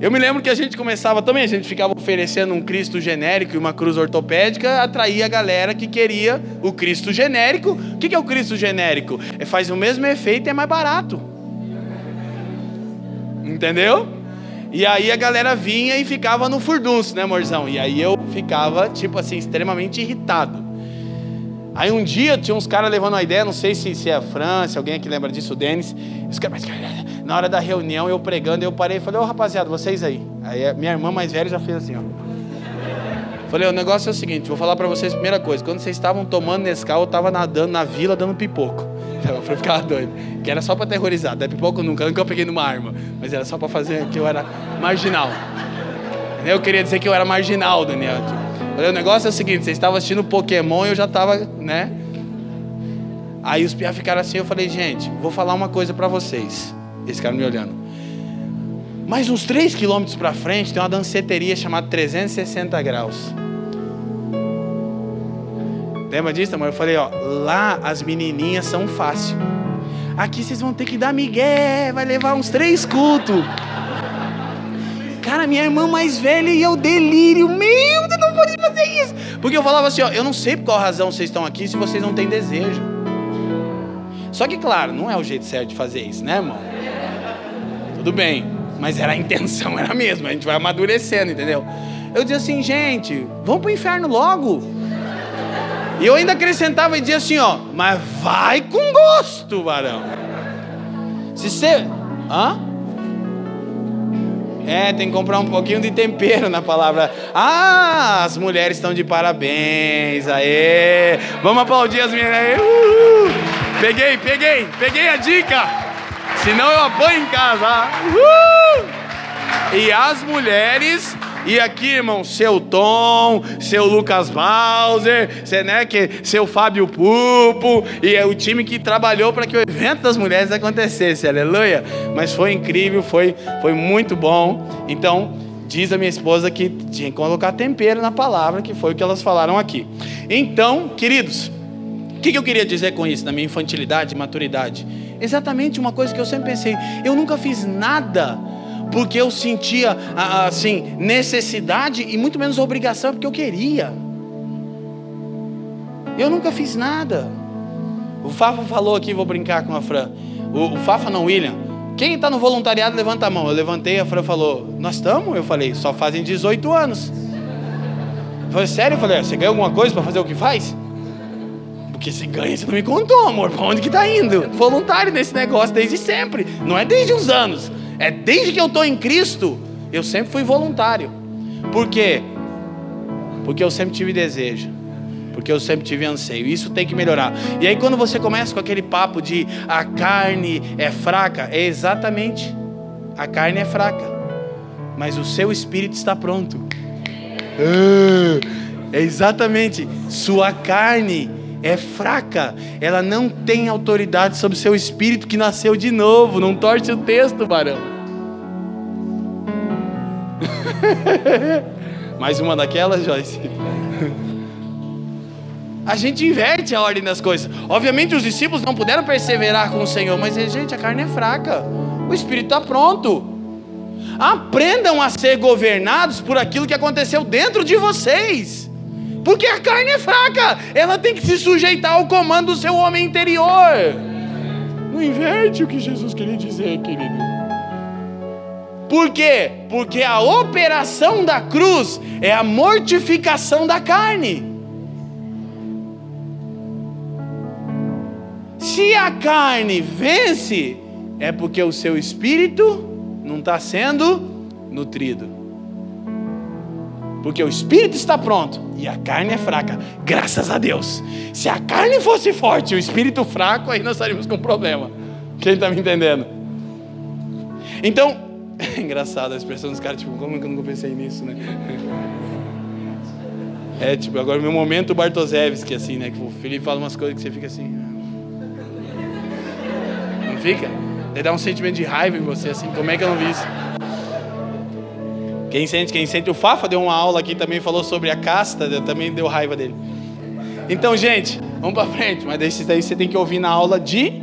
[0.00, 3.54] Eu me lembro que a gente começava também, a gente ficava oferecendo um Cristo genérico
[3.54, 7.72] e uma cruz ortopédica, atraía a galera que queria o Cristo genérico.
[7.72, 9.20] O que é o Cristo genérico?
[9.38, 11.20] É, faz o mesmo efeito e é mais barato.
[13.44, 14.08] Entendeu?
[14.72, 17.68] E aí a galera vinha e ficava no furdunço, né, morzão?
[17.68, 20.69] E aí eu ficava, tipo assim, extremamente irritado.
[21.80, 24.20] Aí um dia tinha uns caras levando uma ideia, não sei se, se é a
[24.20, 25.96] França, alguém aqui lembra disso, o Denis.
[27.24, 30.20] Na hora da reunião, eu pregando, eu parei e falei, ô oh, rapaziada, vocês aí.
[30.44, 32.02] Aí minha irmã mais velha já fez assim, ó.
[33.48, 35.64] Falei, o negócio é o seguinte, vou falar para vocês a primeira coisa.
[35.64, 38.86] Quando vocês estavam tomando Nescau, eu estava nadando na vila dando pipoco.
[39.26, 40.12] Ela foi ficar doido.
[40.44, 41.34] Que era só para aterrorizar.
[41.34, 42.92] Da pipoco nunca, nunca eu peguei numa arma.
[43.18, 44.44] Mas era só para fazer que eu era
[44.82, 45.30] marginal.
[46.44, 48.49] Eu queria dizer que eu era marginal, Daniel.
[48.88, 51.92] O negócio é o seguinte, vocês estavam assistindo Pokémon e eu já estava, né?
[53.42, 56.74] Aí os piá ficaram assim, eu falei, gente, vou falar uma coisa para vocês.
[57.04, 57.74] Eles ficaram me olhando.
[59.06, 63.34] Mais uns 3 quilômetros para frente tem uma danceteria chamada 360 graus.
[66.10, 66.68] Lembra disso, amor?
[66.68, 69.36] Eu falei, ó, lá as menininhas são fácil.
[70.16, 73.44] Aqui vocês vão ter que dar migué, vai levar uns três cultos.
[75.30, 77.48] Cara, minha irmã mais velha e eu delírio.
[77.48, 79.14] Meu Deus, não pode fazer isso.
[79.40, 81.76] Porque eu falava assim, ó, eu não sei por qual razão vocês estão aqui se
[81.76, 82.82] vocês não têm desejo.
[84.32, 86.58] Só que, claro, não é o jeito certo de fazer isso, né, irmão?
[87.94, 88.44] Tudo bem,
[88.80, 90.30] mas era a intenção, era a mesma.
[90.30, 91.64] A gente vai amadurecendo, entendeu?
[92.12, 94.60] Eu dizia assim, gente, vamos pro inferno logo.
[96.00, 100.02] E eu ainda acrescentava e dizia assim, ó, mas vai com gosto, varão.
[101.36, 101.86] Se você.
[102.28, 102.69] Hã?
[104.70, 107.12] É, tem que comprar um pouquinho de tempero na palavra.
[107.34, 110.28] Ah, as mulheres estão de parabéns.
[110.28, 111.18] Aê!
[111.42, 112.54] Vamos aplaudir as meninas aí.
[112.54, 113.32] Uhul.
[113.80, 115.68] Peguei, peguei, peguei a dica.
[116.44, 117.88] Senão eu apanho em casa.
[118.14, 118.86] Uhul.
[119.72, 125.28] E as mulheres e aqui, irmão, seu Tom, seu Lucas Bowser,
[125.64, 130.02] né, que, seu Fábio Pupo, e é o time que trabalhou para que o evento
[130.02, 131.82] das mulheres acontecesse, aleluia.
[132.14, 134.84] Mas foi incrível, foi, foi muito bom.
[134.88, 135.32] Então,
[135.66, 139.02] diz a minha esposa que tinha que colocar tempero na palavra, que foi o que
[139.02, 139.86] elas falaram aqui.
[140.28, 141.50] Então, queridos,
[142.16, 144.86] o que, que eu queria dizer com isso, na minha infantilidade, maturidade?
[145.20, 148.38] Exatamente uma coisa que eu sempre pensei: eu nunca fiz nada
[148.90, 153.92] porque eu sentia assim necessidade e muito menos obrigação porque eu queria.
[156.18, 157.30] Eu nunca fiz nada.
[158.24, 160.10] O Fafa falou aqui, vou brincar com a Fran.
[160.52, 161.54] O, o Fafa não, William.
[161.96, 163.46] Quem está no voluntariado, levanta a mão.
[163.46, 165.34] Eu levantei, a Fran falou, nós estamos?
[165.34, 167.10] Eu falei, só fazem 18 anos.
[168.46, 168.96] Eu falei, sério?
[168.96, 170.76] Eu falei, é, você ganha alguma coisa para fazer o que faz?
[171.92, 173.50] Porque se ganha, você não me contou, amor.
[173.50, 174.48] Para onde que está indo?
[174.52, 176.46] Voluntário nesse negócio desde sempre.
[176.64, 177.70] Não é desde uns anos.
[178.00, 179.60] É desde que eu estou em Cristo,
[179.92, 181.10] eu sempre fui voluntário.
[181.70, 182.22] Por quê?
[183.44, 184.70] Porque eu sempre tive desejo.
[185.34, 186.46] Porque eu sempre tive anseio.
[186.46, 187.34] Isso tem que melhorar.
[187.60, 192.56] E aí, quando você começa com aquele papo de a carne é fraca, é exatamente.
[193.18, 194.04] A carne é fraca.
[194.96, 196.58] Mas o seu espírito está pronto.
[197.58, 199.86] É, é exatamente.
[200.08, 201.30] Sua carne
[201.62, 206.40] é fraca, ela não tem autoridade sobre seu espírito que nasceu de novo.
[206.40, 207.76] Não torce o texto, varão.
[212.18, 213.38] Mais uma daquelas, Joyce?
[215.84, 217.50] A gente inverte a ordem das coisas.
[217.68, 221.62] Obviamente os discípulos não puderam perseverar com o Senhor, mas gente, a carne é fraca.
[222.08, 223.24] O espírito está pronto.
[224.18, 228.69] Aprendam a ser governados por aquilo que aconteceu dentro de vocês
[229.24, 233.04] Porque a carne é fraca, ela tem que se sujeitar ao comando do seu homem
[233.04, 233.74] interior.
[234.92, 237.14] Não inverte o que Jesus queria dizer, querido.
[238.88, 239.52] Por quê?
[239.68, 244.42] Porque a operação da cruz é a mortificação da carne.
[248.58, 250.76] Se a carne vence,
[251.20, 252.84] é porque o seu espírito
[253.22, 254.20] não está sendo
[254.70, 255.39] nutrido.
[257.22, 261.02] Porque o espírito está pronto e a carne é fraca, graças a Deus.
[261.34, 264.90] Se a carne fosse forte e o espírito fraco, aí nós estaríamos com um problema.
[265.38, 266.26] Quem está me entendendo?
[267.82, 268.16] Então,
[268.58, 271.36] é engraçado a expressão dos caras, tipo, como que eu nunca pensei nisso, né?
[273.80, 276.10] É, tipo, agora meu momento Bartoszewski, assim, né?
[276.10, 277.68] Que o Felipe fala umas coisas que você fica assim.
[280.26, 280.68] Não fica?
[281.14, 283.30] Ele dá um sentimento de raiva em você, assim, como é que eu não vi
[283.30, 283.42] isso?
[285.50, 288.80] Quem sente, quem sente, o Fafa deu uma aula aqui também, falou sobre a casta,
[288.82, 289.74] também deu raiva dele.
[290.68, 294.22] Então, gente, vamos para frente, mas daí você tem que ouvir na aula de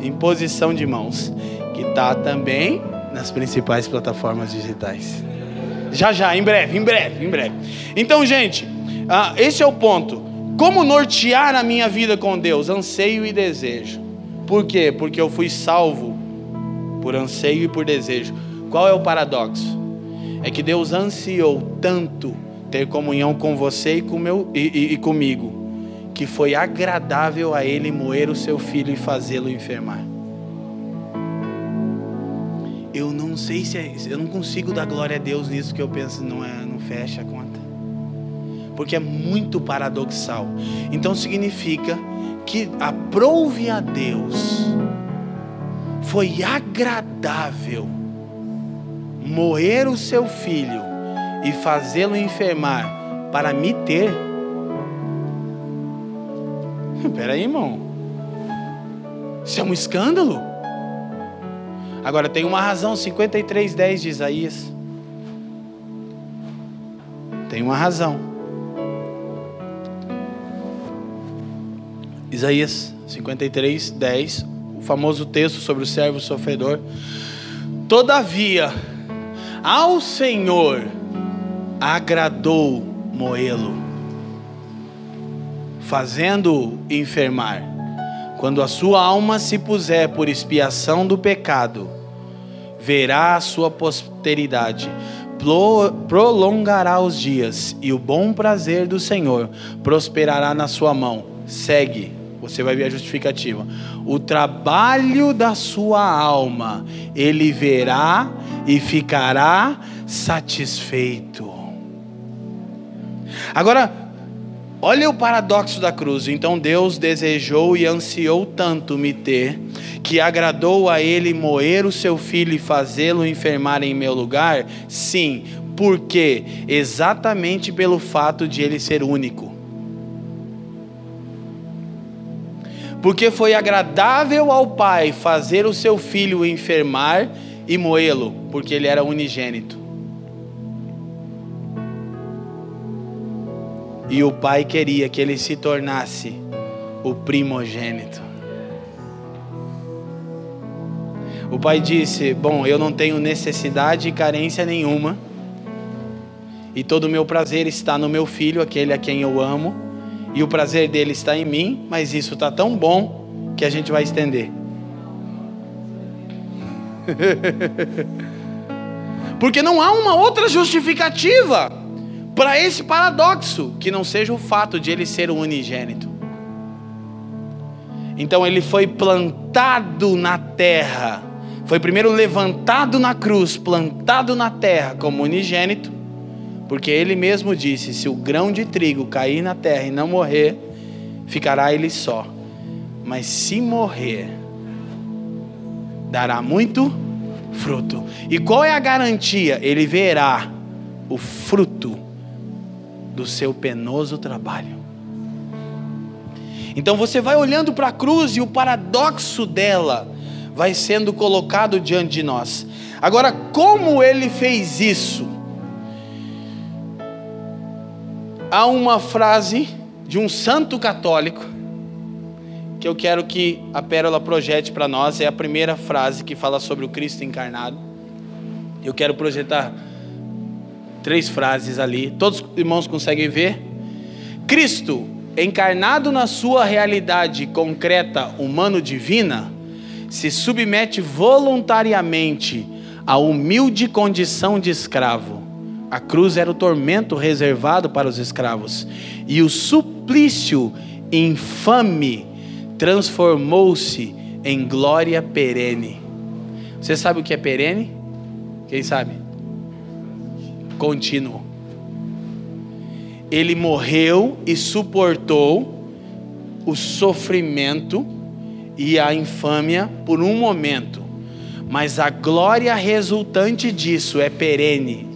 [0.00, 1.32] imposição de mãos
[1.74, 2.80] que está também
[3.12, 5.24] nas principais plataformas digitais.
[5.90, 7.54] Já já, em breve, em breve, em breve.
[7.96, 8.66] Então, gente,
[9.08, 10.22] ah, esse é o ponto.
[10.56, 12.68] Como nortear a minha vida com Deus?
[12.68, 14.00] Anseio e desejo.
[14.46, 14.92] Por quê?
[14.92, 16.16] Porque eu fui salvo
[17.02, 18.34] por anseio e por desejo.
[18.74, 19.78] Qual é o paradoxo?
[20.42, 22.34] É que Deus ansiou tanto
[22.72, 25.52] ter comunhão com você e, com meu, e, e, e comigo,
[26.12, 30.04] que foi agradável a Ele moer o seu filho e fazê-lo enfermar
[32.92, 35.88] eu não sei se é, eu não consigo dar glória a Deus nisso que eu
[35.88, 37.60] penso não é, não fecha a conta.
[38.74, 40.48] Porque é muito paradoxal.
[40.90, 41.96] Então significa
[42.44, 44.66] que aprove a Deus
[46.02, 48.03] foi agradável
[49.24, 50.82] moer o seu filho
[51.44, 52.92] e fazê-lo enfermar
[53.32, 54.10] para me ter.
[57.04, 57.80] Espera aí, irmão.
[59.44, 60.40] Isso é um escândalo.
[62.04, 64.72] Agora tem uma razão, 53:10 de Isaías.
[67.48, 68.18] Tem uma razão.
[72.30, 76.80] Isaías 53, 10, o famoso texto sobre o servo sofredor.
[77.88, 78.72] Todavia,
[79.64, 80.86] ao Senhor
[81.80, 83.72] agradou moê-lo,
[85.80, 87.62] fazendo-o enfermar.
[88.38, 91.88] Quando a sua alma se puser por expiação do pecado,
[92.78, 94.90] verá a sua posteridade,
[96.08, 99.48] prolongará os dias, e o bom prazer do Senhor
[99.82, 101.24] prosperará na sua mão.
[101.46, 102.12] Segue,
[102.48, 103.66] você vai ver a justificativa.
[104.04, 108.30] O trabalho da sua alma, ele verá
[108.66, 111.52] e ficará satisfeito.
[113.54, 114.04] Agora,
[114.86, 116.28] Olha o paradoxo da cruz.
[116.28, 119.58] Então Deus desejou e ansiou tanto me ter,
[120.02, 124.66] que agradou a Ele moer o seu filho e fazê-lo enfermar em meu lugar?
[124.86, 129.53] Sim, porque exatamente pelo fato de ele ser único.
[133.04, 137.28] Porque foi agradável ao Pai fazer o seu filho enfermar
[137.68, 139.76] e moê-lo, porque ele era unigênito.
[144.08, 146.34] E o pai queria que ele se tornasse
[147.02, 148.22] o primogênito.
[151.50, 155.14] O pai disse: Bom, eu não tenho necessidade e carência nenhuma,
[156.74, 159.83] e todo o meu prazer está no meu filho, aquele a quem eu amo,
[160.34, 163.92] e o prazer dele está em mim, mas isso está tão bom que a gente
[163.92, 164.50] vai estender.
[169.38, 171.70] Porque não há uma outra justificativa
[172.34, 176.12] para esse paradoxo, que não seja o fato de ele ser unigênito.
[178.16, 181.22] Então ele foi plantado na terra,
[181.66, 185.92] foi primeiro levantado na cruz, plantado na terra como unigênito,
[186.68, 190.56] porque ele mesmo disse: se o grão de trigo cair na terra e não morrer,
[191.26, 192.26] ficará ele só,
[193.04, 194.28] mas se morrer,
[196.10, 196.92] dará muito
[197.52, 198.04] fruto.
[198.30, 199.58] E qual é a garantia?
[199.62, 200.50] Ele verá
[201.08, 201.98] o fruto
[203.14, 204.84] do seu penoso trabalho.
[206.76, 210.08] Então você vai olhando para a cruz e o paradoxo dela
[210.54, 212.66] vai sendo colocado diante de nós.
[213.00, 215.33] Agora, como ele fez isso?
[218.50, 219.68] Há uma frase
[220.06, 221.44] de um santo católico
[222.78, 226.60] que eu quero que a Pérola projete para nós, é a primeira frase que fala
[226.60, 227.78] sobre o Cristo encarnado.
[228.84, 229.72] Eu quero projetar
[231.02, 232.10] três frases ali.
[232.18, 233.58] Todos os irmãos conseguem ver?
[234.46, 239.50] Cristo, encarnado na sua realidade concreta humano-divina,
[240.10, 242.66] se submete voluntariamente
[243.06, 245.43] à humilde condição de escravo.
[245.90, 248.86] A cruz era o tormento reservado para os escravos,
[249.26, 250.72] e o suplício
[251.12, 252.26] infame
[252.78, 256.00] transformou-se em glória perene.
[256.80, 257.92] Você sabe o que é perene?
[258.68, 259.12] Quem sabe?
[260.78, 261.42] Contínuo.
[263.30, 265.88] Ele morreu e suportou
[266.66, 268.06] o sofrimento
[268.76, 271.02] e a infâmia por um momento,
[271.68, 275.06] mas a glória resultante disso é perene,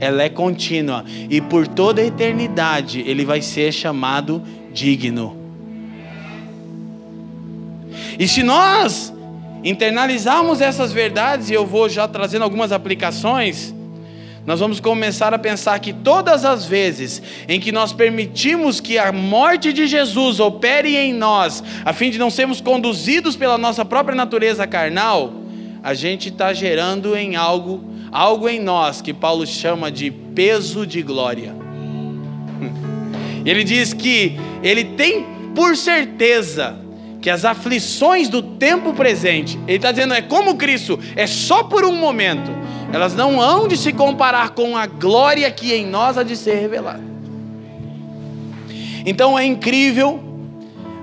[0.00, 4.42] ela é contínua e por toda a eternidade ele vai ser chamado
[4.72, 5.36] digno.
[8.18, 9.12] E se nós
[9.62, 13.74] internalizarmos essas verdades, e eu vou já trazendo algumas aplicações,
[14.46, 19.10] nós vamos começar a pensar que todas as vezes em que nós permitimos que a
[19.10, 24.14] morte de Jesus opere em nós, a fim de não sermos conduzidos pela nossa própria
[24.14, 25.32] natureza carnal,
[25.82, 27.82] a gente está gerando em algo,
[28.14, 31.52] algo em nós que Paulo chama de peso de glória.
[33.44, 36.78] Ele diz que ele tem por certeza
[37.20, 41.84] que as aflições do tempo presente, ele está dizendo, é como Cristo, é só por
[41.84, 42.50] um momento,
[42.92, 46.54] elas não hão de se comparar com a glória que em nós há de ser
[46.54, 47.02] revelada.
[49.04, 50.22] Então é incrível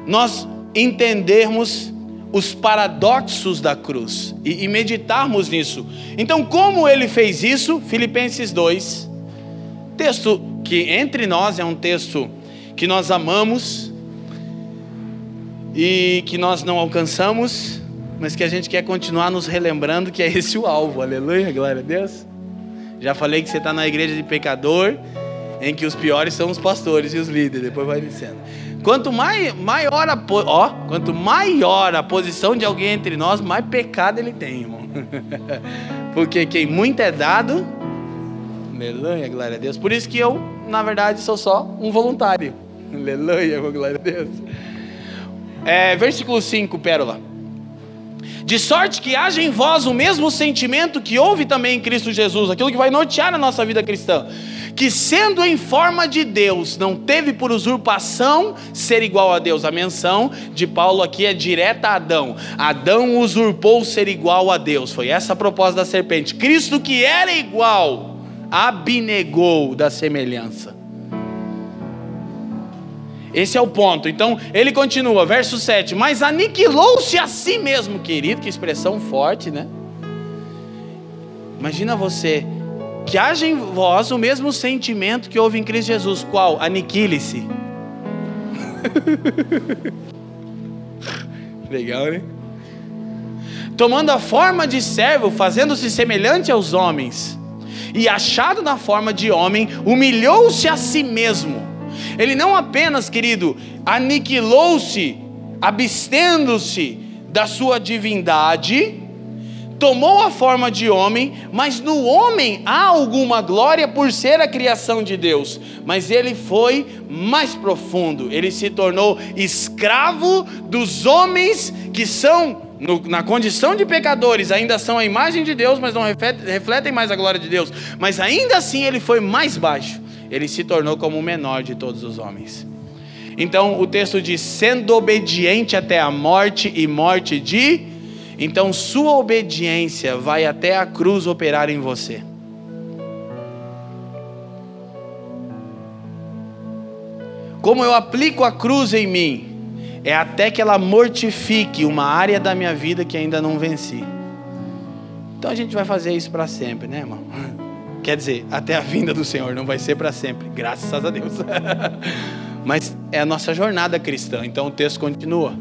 [0.08, 1.94] nós entendermos
[2.32, 5.86] os paradoxos da cruz e, e meditarmos nisso.
[6.18, 7.82] Então, como ele fez isso?
[7.82, 9.10] Filipenses 2,
[9.98, 12.30] texto que entre nós é um texto
[12.76, 13.92] que nós amamos,
[15.74, 17.82] e que nós não alcançamos,
[18.20, 21.02] mas que a gente quer continuar nos relembrando que é esse o alvo.
[21.02, 22.26] Aleluia, glória a Deus.
[23.00, 24.96] Já falei que você está na igreja de pecador,
[25.60, 27.64] em que os piores são os pastores e os líderes.
[27.64, 28.38] Depois vai dizendo.
[28.84, 34.20] Quanto mai, maior a, ó, quanto maior a posição de alguém entre nós, mais pecado
[34.20, 34.82] ele tem, irmão.
[36.14, 37.66] Porque quem muito é dado,
[38.74, 39.78] aleluia, glória a Deus.
[39.78, 42.54] Por isso que eu, na verdade, sou só um voluntário.
[42.94, 44.28] Aleluia, glória a Deus.
[45.64, 47.20] É, versículo 5, pérola.
[48.44, 52.50] De sorte que haja em vós o mesmo sentimento que houve também em Cristo Jesus,
[52.50, 54.28] aquilo que vai nortear a nossa vida cristã.
[54.76, 59.66] Que sendo em forma de Deus, não teve por usurpação ser igual a Deus.
[59.66, 62.36] A menção de Paulo aqui é direta a Adão.
[62.58, 64.92] Adão usurpou ser igual a Deus.
[64.92, 66.36] Foi essa a proposta da serpente.
[66.36, 68.18] Cristo que era igual,
[68.50, 70.82] abnegou da semelhança
[73.34, 74.10] esse é o ponto.
[74.10, 75.96] Então, ele continua, verso 7.
[75.96, 79.68] Mas aniquilou-se a si mesmo, querido, que expressão forte, né?
[81.60, 82.46] Imagina você,
[83.06, 86.26] que haja em vós o mesmo sentimento que houve em Cristo Jesus.
[86.30, 86.62] Qual?
[86.62, 87.48] Aniquile-se.
[91.70, 92.22] Legal, né?
[93.78, 97.40] Tomando a forma de servo, fazendo-se semelhante aos homens,
[97.94, 101.72] e achado na forma de homem, humilhou-se a si mesmo
[102.18, 105.18] ele não apenas, querido, aniquilou-se,
[105.62, 106.98] abstendo-se
[107.30, 109.00] da sua divindade,
[109.82, 115.04] tomou a forma de homem, mas no homem há alguma glória por ser a criação
[115.04, 115.60] de Deus.
[115.84, 123.24] Mas ele foi mais profundo, ele se tornou escravo dos homens que são, no, na
[123.24, 127.40] condição de pecadores, ainda são a imagem de Deus, mas não refletem mais a glória
[127.40, 127.74] de Deus.
[128.00, 130.00] Mas ainda assim ele foi mais baixo
[130.32, 132.66] ele se tornou como o menor de todos os homens.
[133.38, 137.92] Então o texto diz: sendo obediente até a morte e morte de.
[138.38, 142.22] Então sua obediência vai até a cruz operar em você.
[147.62, 149.52] Como eu aplico a cruz em mim,
[150.04, 154.04] é até que ela mortifique uma área da minha vida que ainda não venci.
[155.38, 157.20] Então a gente vai fazer isso para sempre, né, irmão?
[158.02, 161.34] Quer dizer, até a vinda do Senhor não vai ser para sempre, graças a Deus.
[162.66, 165.54] Mas é a nossa jornada cristã, então o texto continua.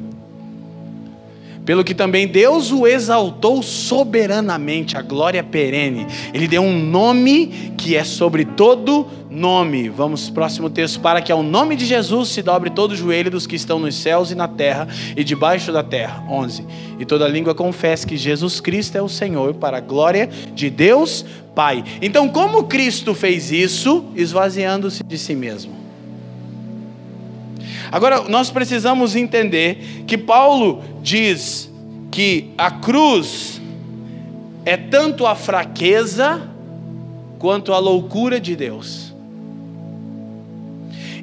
[1.65, 6.07] Pelo que também Deus o exaltou soberanamente, a glória perene.
[6.33, 9.89] Ele deu um nome que é sobre todo nome.
[9.89, 13.47] Vamos próximo texto para que ao nome de Jesus se dobre todo o joelho dos
[13.47, 16.25] que estão nos céus e na terra e debaixo da terra.
[16.29, 16.67] 11.
[16.99, 21.25] E toda língua confesse que Jesus Cristo é o Senhor para a glória de Deus
[21.55, 21.85] Pai.
[22.01, 25.80] Então, como Cristo fez isso, esvaziando-se de si mesmo?
[27.91, 31.71] Agora, nós precisamos entender que Paulo diz
[32.11, 33.61] que a cruz
[34.65, 36.49] é tanto a fraqueza
[37.39, 39.13] quanto a loucura de Deus.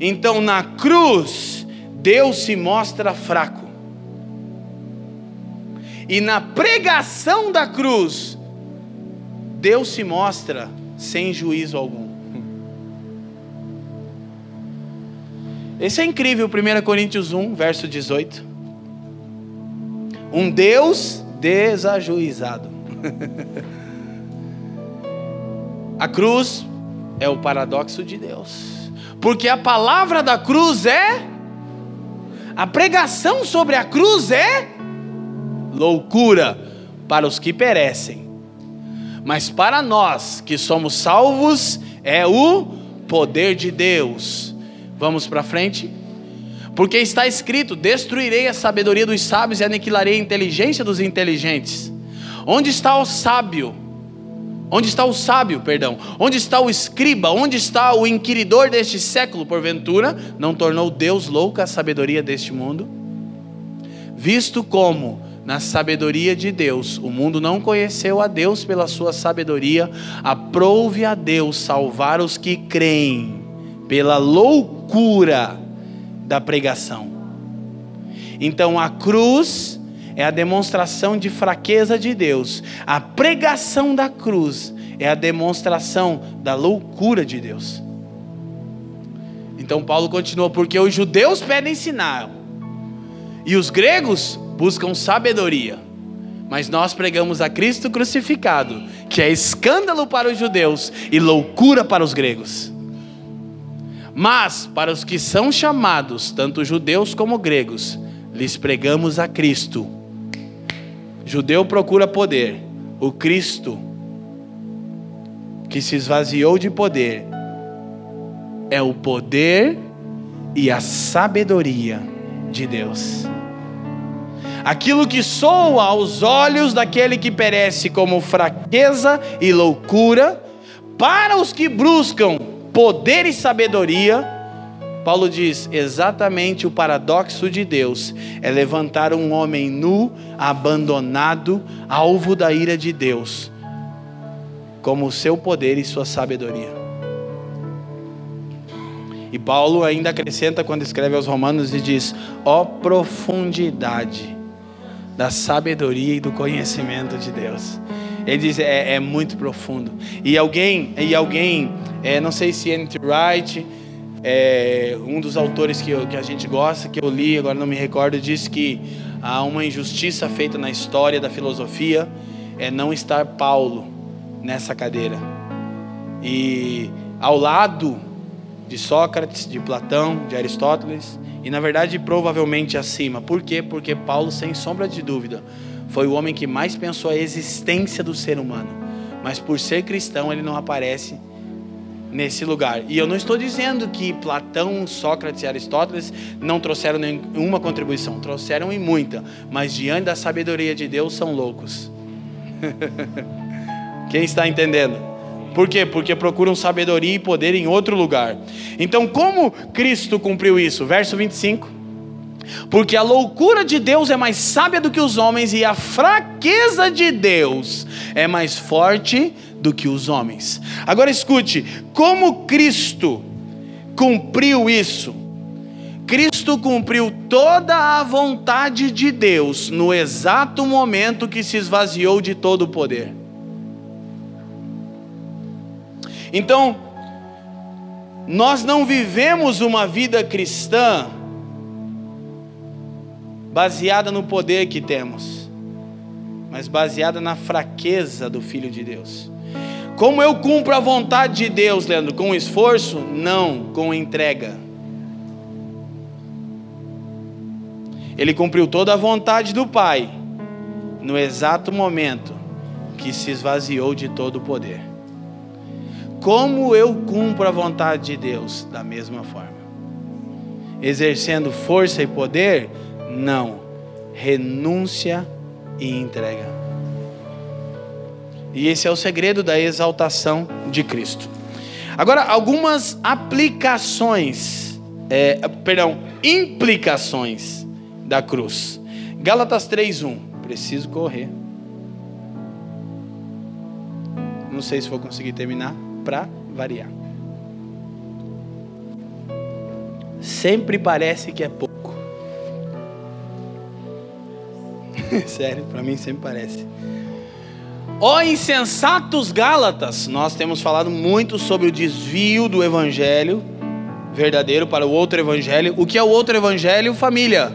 [0.01, 1.65] Então, na cruz,
[2.01, 3.67] Deus se mostra fraco.
[6.09, 8.37] E na pregação da cruz,
[9.59, 12.06] Deus se mostra sem juízo algum.
[15.79, 18.43] Esse é incrível, 1 Coríntios 1, verso 18.
[20.33, 22.69] Um Deus desajuizado.
[25.99, 26.65] a cruz
[27.19, 28.89] é o paradoxo de Deus.
[29.21, 31.25] Porque a palavra da cruz é.
[32.55, 34.67] A pregação sobre a cruz é
[35.71, 36.57] loucura
[37.07, 38.27] para os que perecem.
[39.23, 42.65] Mas para nós que somos salvos, é o
[43.07, 44.46] poder de Deus.
[44.97, 45.89] Vamos para frente?
[46.75, 51.91] Porque está escrito: Destruirei a sabedoria dos sábios e aniquilarei a inteligência dos inteligentes.
[52.45, 53.75] Onde está o sábio?
[54.69, 55.97] Onde está o sábio, perdão?
[56.19, 57.31] Onde está o escriba?
[57.31, 60.17] Onde está o inquiridor deste século, porventura?
[60.37, 62.87] Não tornou Deus louca a sabedoria deste mundo?
[64.15, 66.97] Visto como na sabedoria de Deus.
[66.97, 69.89] O mundo não conheceu a Deus pela sua sabedoria.
[70.21, 73.36] Aprove a Deus salvar os que creem
[73.87, 75.59] pela loucura
[76.25, 77.09] da pregação.
[78.39, 79.79] Então a cruz
[80.15, 82.63] é a demonstração de fraqueza de Deus.
[82.85, 87.81] A pregação da cruz é a demonstração da loucura de Deus.
[89.57, 92.29] Então Paulo continua: porque os judeus pedem sinal
[93.45, 95.79] e os gregos buscam sabedoria.
[96.49, 102.03] Mas nós pregamos a Cristo crucificado, que é escândalo para os judeus e loucura para
[102.03, 102.71] os gregos.
[104.19, 107.99] Mas para os que são chamados, tanto judeus como gregos,
[108.33, 109.85] lhes pregamos a Cristo.
[111.23, 112.59] Judeu procura poder,
[112.99, 113.77] o Cristo
[115.69, 117.25] que se esvaziou de poder
[118.71, 119.77] é o poder
[120.55, 122.01] e a sabedoria
[122.51, 123.23] de Deus.
[124.65, 130.43] Aquilo que soa aos olhos daquele que perece como fraqueza e loucura,
[130.97, 134.23] para os que buscam poder e sabedoria,
[135.03, 141.59] Paulo diz: exatamente o paradoxo de Deus é levantar um homem nu, abandonado,
[141.89, 143.51] alvo da ira de Deus,
[144.83, 146.69] como o seu poder e sua sabedoria.
[149.31, 152.13] E Paulo ainda acrescenta quando escreve aos Romanos e diz:
[152.45, 154.37] ó profundidade
[155.17, 157.79] da sabedoria e do conhecimento de Deus.
[158.27, 159.91] Ele diz é, é muito profundo.
[160.23, 161.71] E alguém, e alguém,
[162.03, 162.99] é, não sei se N.T.
[162.99, 163.65] Wright,
[164.21, 167.65] é, um dos autores que, eu, que a gente gosta, que eu li, agora não
[167.65, 168.81] me recordo, disse que
[169.21, 172.07] há uma injustiça feita na história da filosofia
[172.59, 173.87] é não estar Paulo
[174.41, 175.17] nessa cadeira.
[176.21, 177.97] E ao lado
[178.67, 183.21] de Sócrates, de Platão, de Aristóteles, e na verdade provavelmente acima.
[183.21, 183.61] Por quê?
[183.61, 185.41] Porque Paulo, sem sombra de dúvida,
[185.89, 188.69] foi o homem que mais pensou a existência do ser humano.
[189.23, 191.15] Mas por ser cristão, ele não aparece
[192.11, 192.83] nesse lugar.
[192.87, 198.71] E eu não estou dizendo que Platão, Sócrates e Aristóteles não trouxeram nenhuma contribuição, trouxeram
[198.71, 201.91] e muita, mas diante da sabedoria de Deus são loucos.
[204.09, 204.97] Quem está entendendo?
[205.53, 205.85] Por quê?
[205.85, 208.37] Porque procuram sabedoria e poder em outro lugar.
[208.79, 210.85] Então, como Cristo cumpriu isso?
[210.85, 211.76] Verso 25.
[212.69, 216.89] Porque a loucura de Deus é mais sábia do que os homens, e a fraqueza
[216.89, 220.61] de Deus é mais forte do que os homens.
[220.85, 223.23] Agora escute: como Cristo
[223.95, 225.15] cumpriu isso?
[226.05, 232.61] Cristo cumpriu toda a vontade de Deus no exato momento que se esvaziou de todo
[232.61, 233.13] o poder.
[236.31, 236.77] Então,
[238.25, 241.07] nós não vivemos uma vida cristã
[243.51, 245.49] baseada no poder que temos,
[246.51, 249.31] mas baseada na fraqueza do Filho de Deus.
[249.95, 252.13] Como eu cumpro a vontade de Deus, Leandro?
[252.13, 252.99] Com esforço?
[252.99, 254.55] Não, com entrega.
[258.17, 260.09] Ele cumpriu toda a vontade do Pai
[261.01, 262.33] no exato momento
[262.97, 264.81] que se esvaziou de todo o poder.
[266.21, 268.67] Como eu cumpro a vontade de Deus?
[268.71, 269.57] Da mesma forma.
[270.81, 272.69] Exercendo força e poder?
[273.09, 273.59] Não.
[274.13, 275.27] Renúncia
[275.79, 276.45] e entrega.
[278.53, 281.29] E esse é o segredo da exaltação de Cristo.
[281.97, 284.79] Agora, algumas aplicações,
[285.09, 287.65] é, perdão, implicações
[288.05, 288.79] da cruz.
[289.19, 290.17] Gálatas 3:1.
[290.41, 291.29] Preciso correr.
[294.51, 295.75] Não sei se vou conseguir terminar.
[296.03, 296.87] para variar.
[300.21, 301.76] Sempre parece que é pouco.
[305.27, 306.65] Sério, para mim sempre parece.
[307.99, 313.43] Ó insensatos Gálatas, nós temos falado muito sobre o desvio do evangelho
[314.13, 315.75] verdadeiro para o outro evangelho.
[315.77, 317.51] O que é o outro evangelho, família?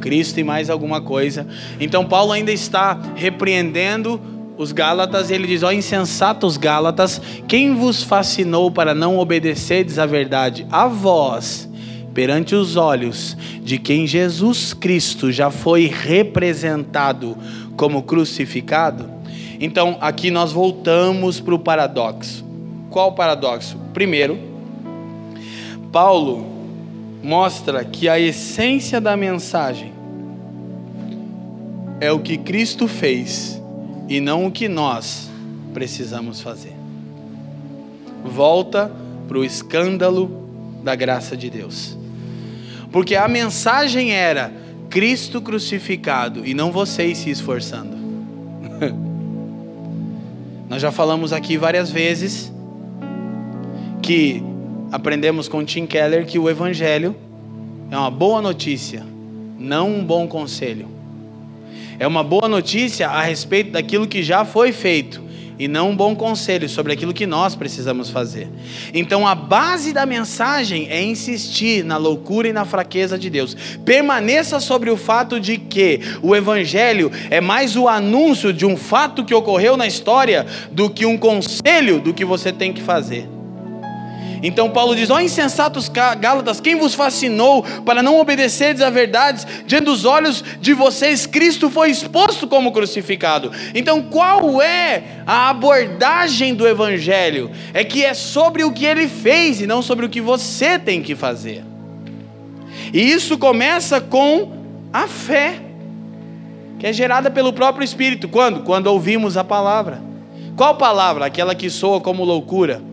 [0.00, 1.46] Cristo e mais alguma coisa.
[1.80, 4.20] Então Paulo ainda está repreendendo
[4.58, 10.66] os Gálatas, ele diz: Ó insensatos Gálatas, quem vos fascinou para não obedecerdes à verdade?
[10.70, 11.68] A vós,
[12.14, 17.36] perante os olhos de quem Jesus Cristo já foi representado
[17.76, 19.10] como crucificado?
[19.60, 22.44] Então, aqui nós voltamos para o paradoxo.
[22.88, 23.76] Qual paradoxo?
[23.92, 24.38] Primeiro,
[25.90, 26.46] Paulo
[27.22, 29.92] mostra que a essência da mensagem
[32.00, 33.60] é o que Cristo fez
[34.08, 35.30] e não o que nós
[35.72, 36.74] precisamos fazer.
[38.24, 38.90] Volta
[39.26, 40.44] para o escândalo
[40.82, 41.96] da graça de Deus.
[42.94, 44.52] Porque a mensagem era
[44.88, 47.96] Cristo crucificado e não vocês se esforçando.
[50.70, 52.52] Nós já falamos aqui várias vezes
[54.00, 54.40] que
[54.92, 57.16] aprendemos com Tim Keller que o Evangelho
[57.90, 59.04] é uma boa notícia,
[59.58, 60.86] não um bom conselho.
[61.98, 65.20] É uma boa notícia a respeito daquilo que já foi feito
[65.58, 68.48] e não um bom conselho sobre aquilo que nós precisamos fazer.
[68.92, 73.56] Então a base da mensagem é insistir na loucura e na fraqueza de Deus.
[73.84, 79.24] Permaneça sobre o fato de que o evangelho é mais o anúncio de um fato
[79.24, 83.33] que ocorreu na história do que um conselho do que você tem que fazer.
[84.46, 89.46] Então Paulo diz: Ó insensatos Gálatas, quem vos fascinou para não obedecerdes à verdade?
[89.66, 93.50] Diante dos olhos de vocês, Cristo foi exposto como crucificado.
[93.74, 97.50] Então qual é a abordagem do Evangelho?
[97.72, 101.02] É que é sobre o que ele fez e não sobre o que você tem
[101.02, 101.64] que fazer.
[102.92, 104.52] E isso começa com
[104.92, 105.58] a fé,
[106.78, 108.28] que é gerada pelo próprio Espírito.
[108.28, 108.60] Quando?
[108.60, 110.02] Quando ouvimos a palavra.
[110.54, 111.24] Qual palavra?
[111.24, 112.92] Aquela que soa como loucura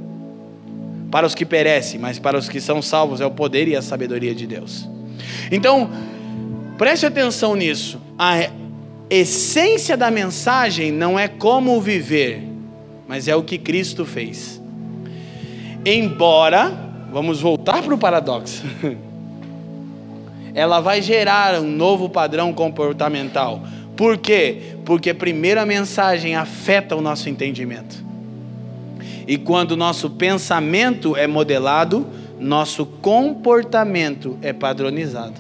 [1.11, 3.81] para os que perecem, mas para os que são salvos é o poder e a
[3.81, 4.87] sabedoria de Deus.
[5.51, 5.89] Então,
[6.77, 8.01] preste atenção nisso.
[8.17, 8.49] A
[9.09, 12.41] essência da mensagem não é como viver,
[13.07, 14.61] mas é o que Cristo fez.
[15.85, 16.71] Embora,
[17.11, 18.63] vamos voltar para o paradoxo,
[20.55, 23.61] ela vai gerar um novo padrão comportamental.
[23.97, 24.75] Por quê?
[24.85, 28.10] Porque primeiro a mensagem afeta o nosso entendimento.
[29.31, 32.05] E quando nosso pensamento é modelado,
[32.37, 35.39] nosso comportamento é padronizado.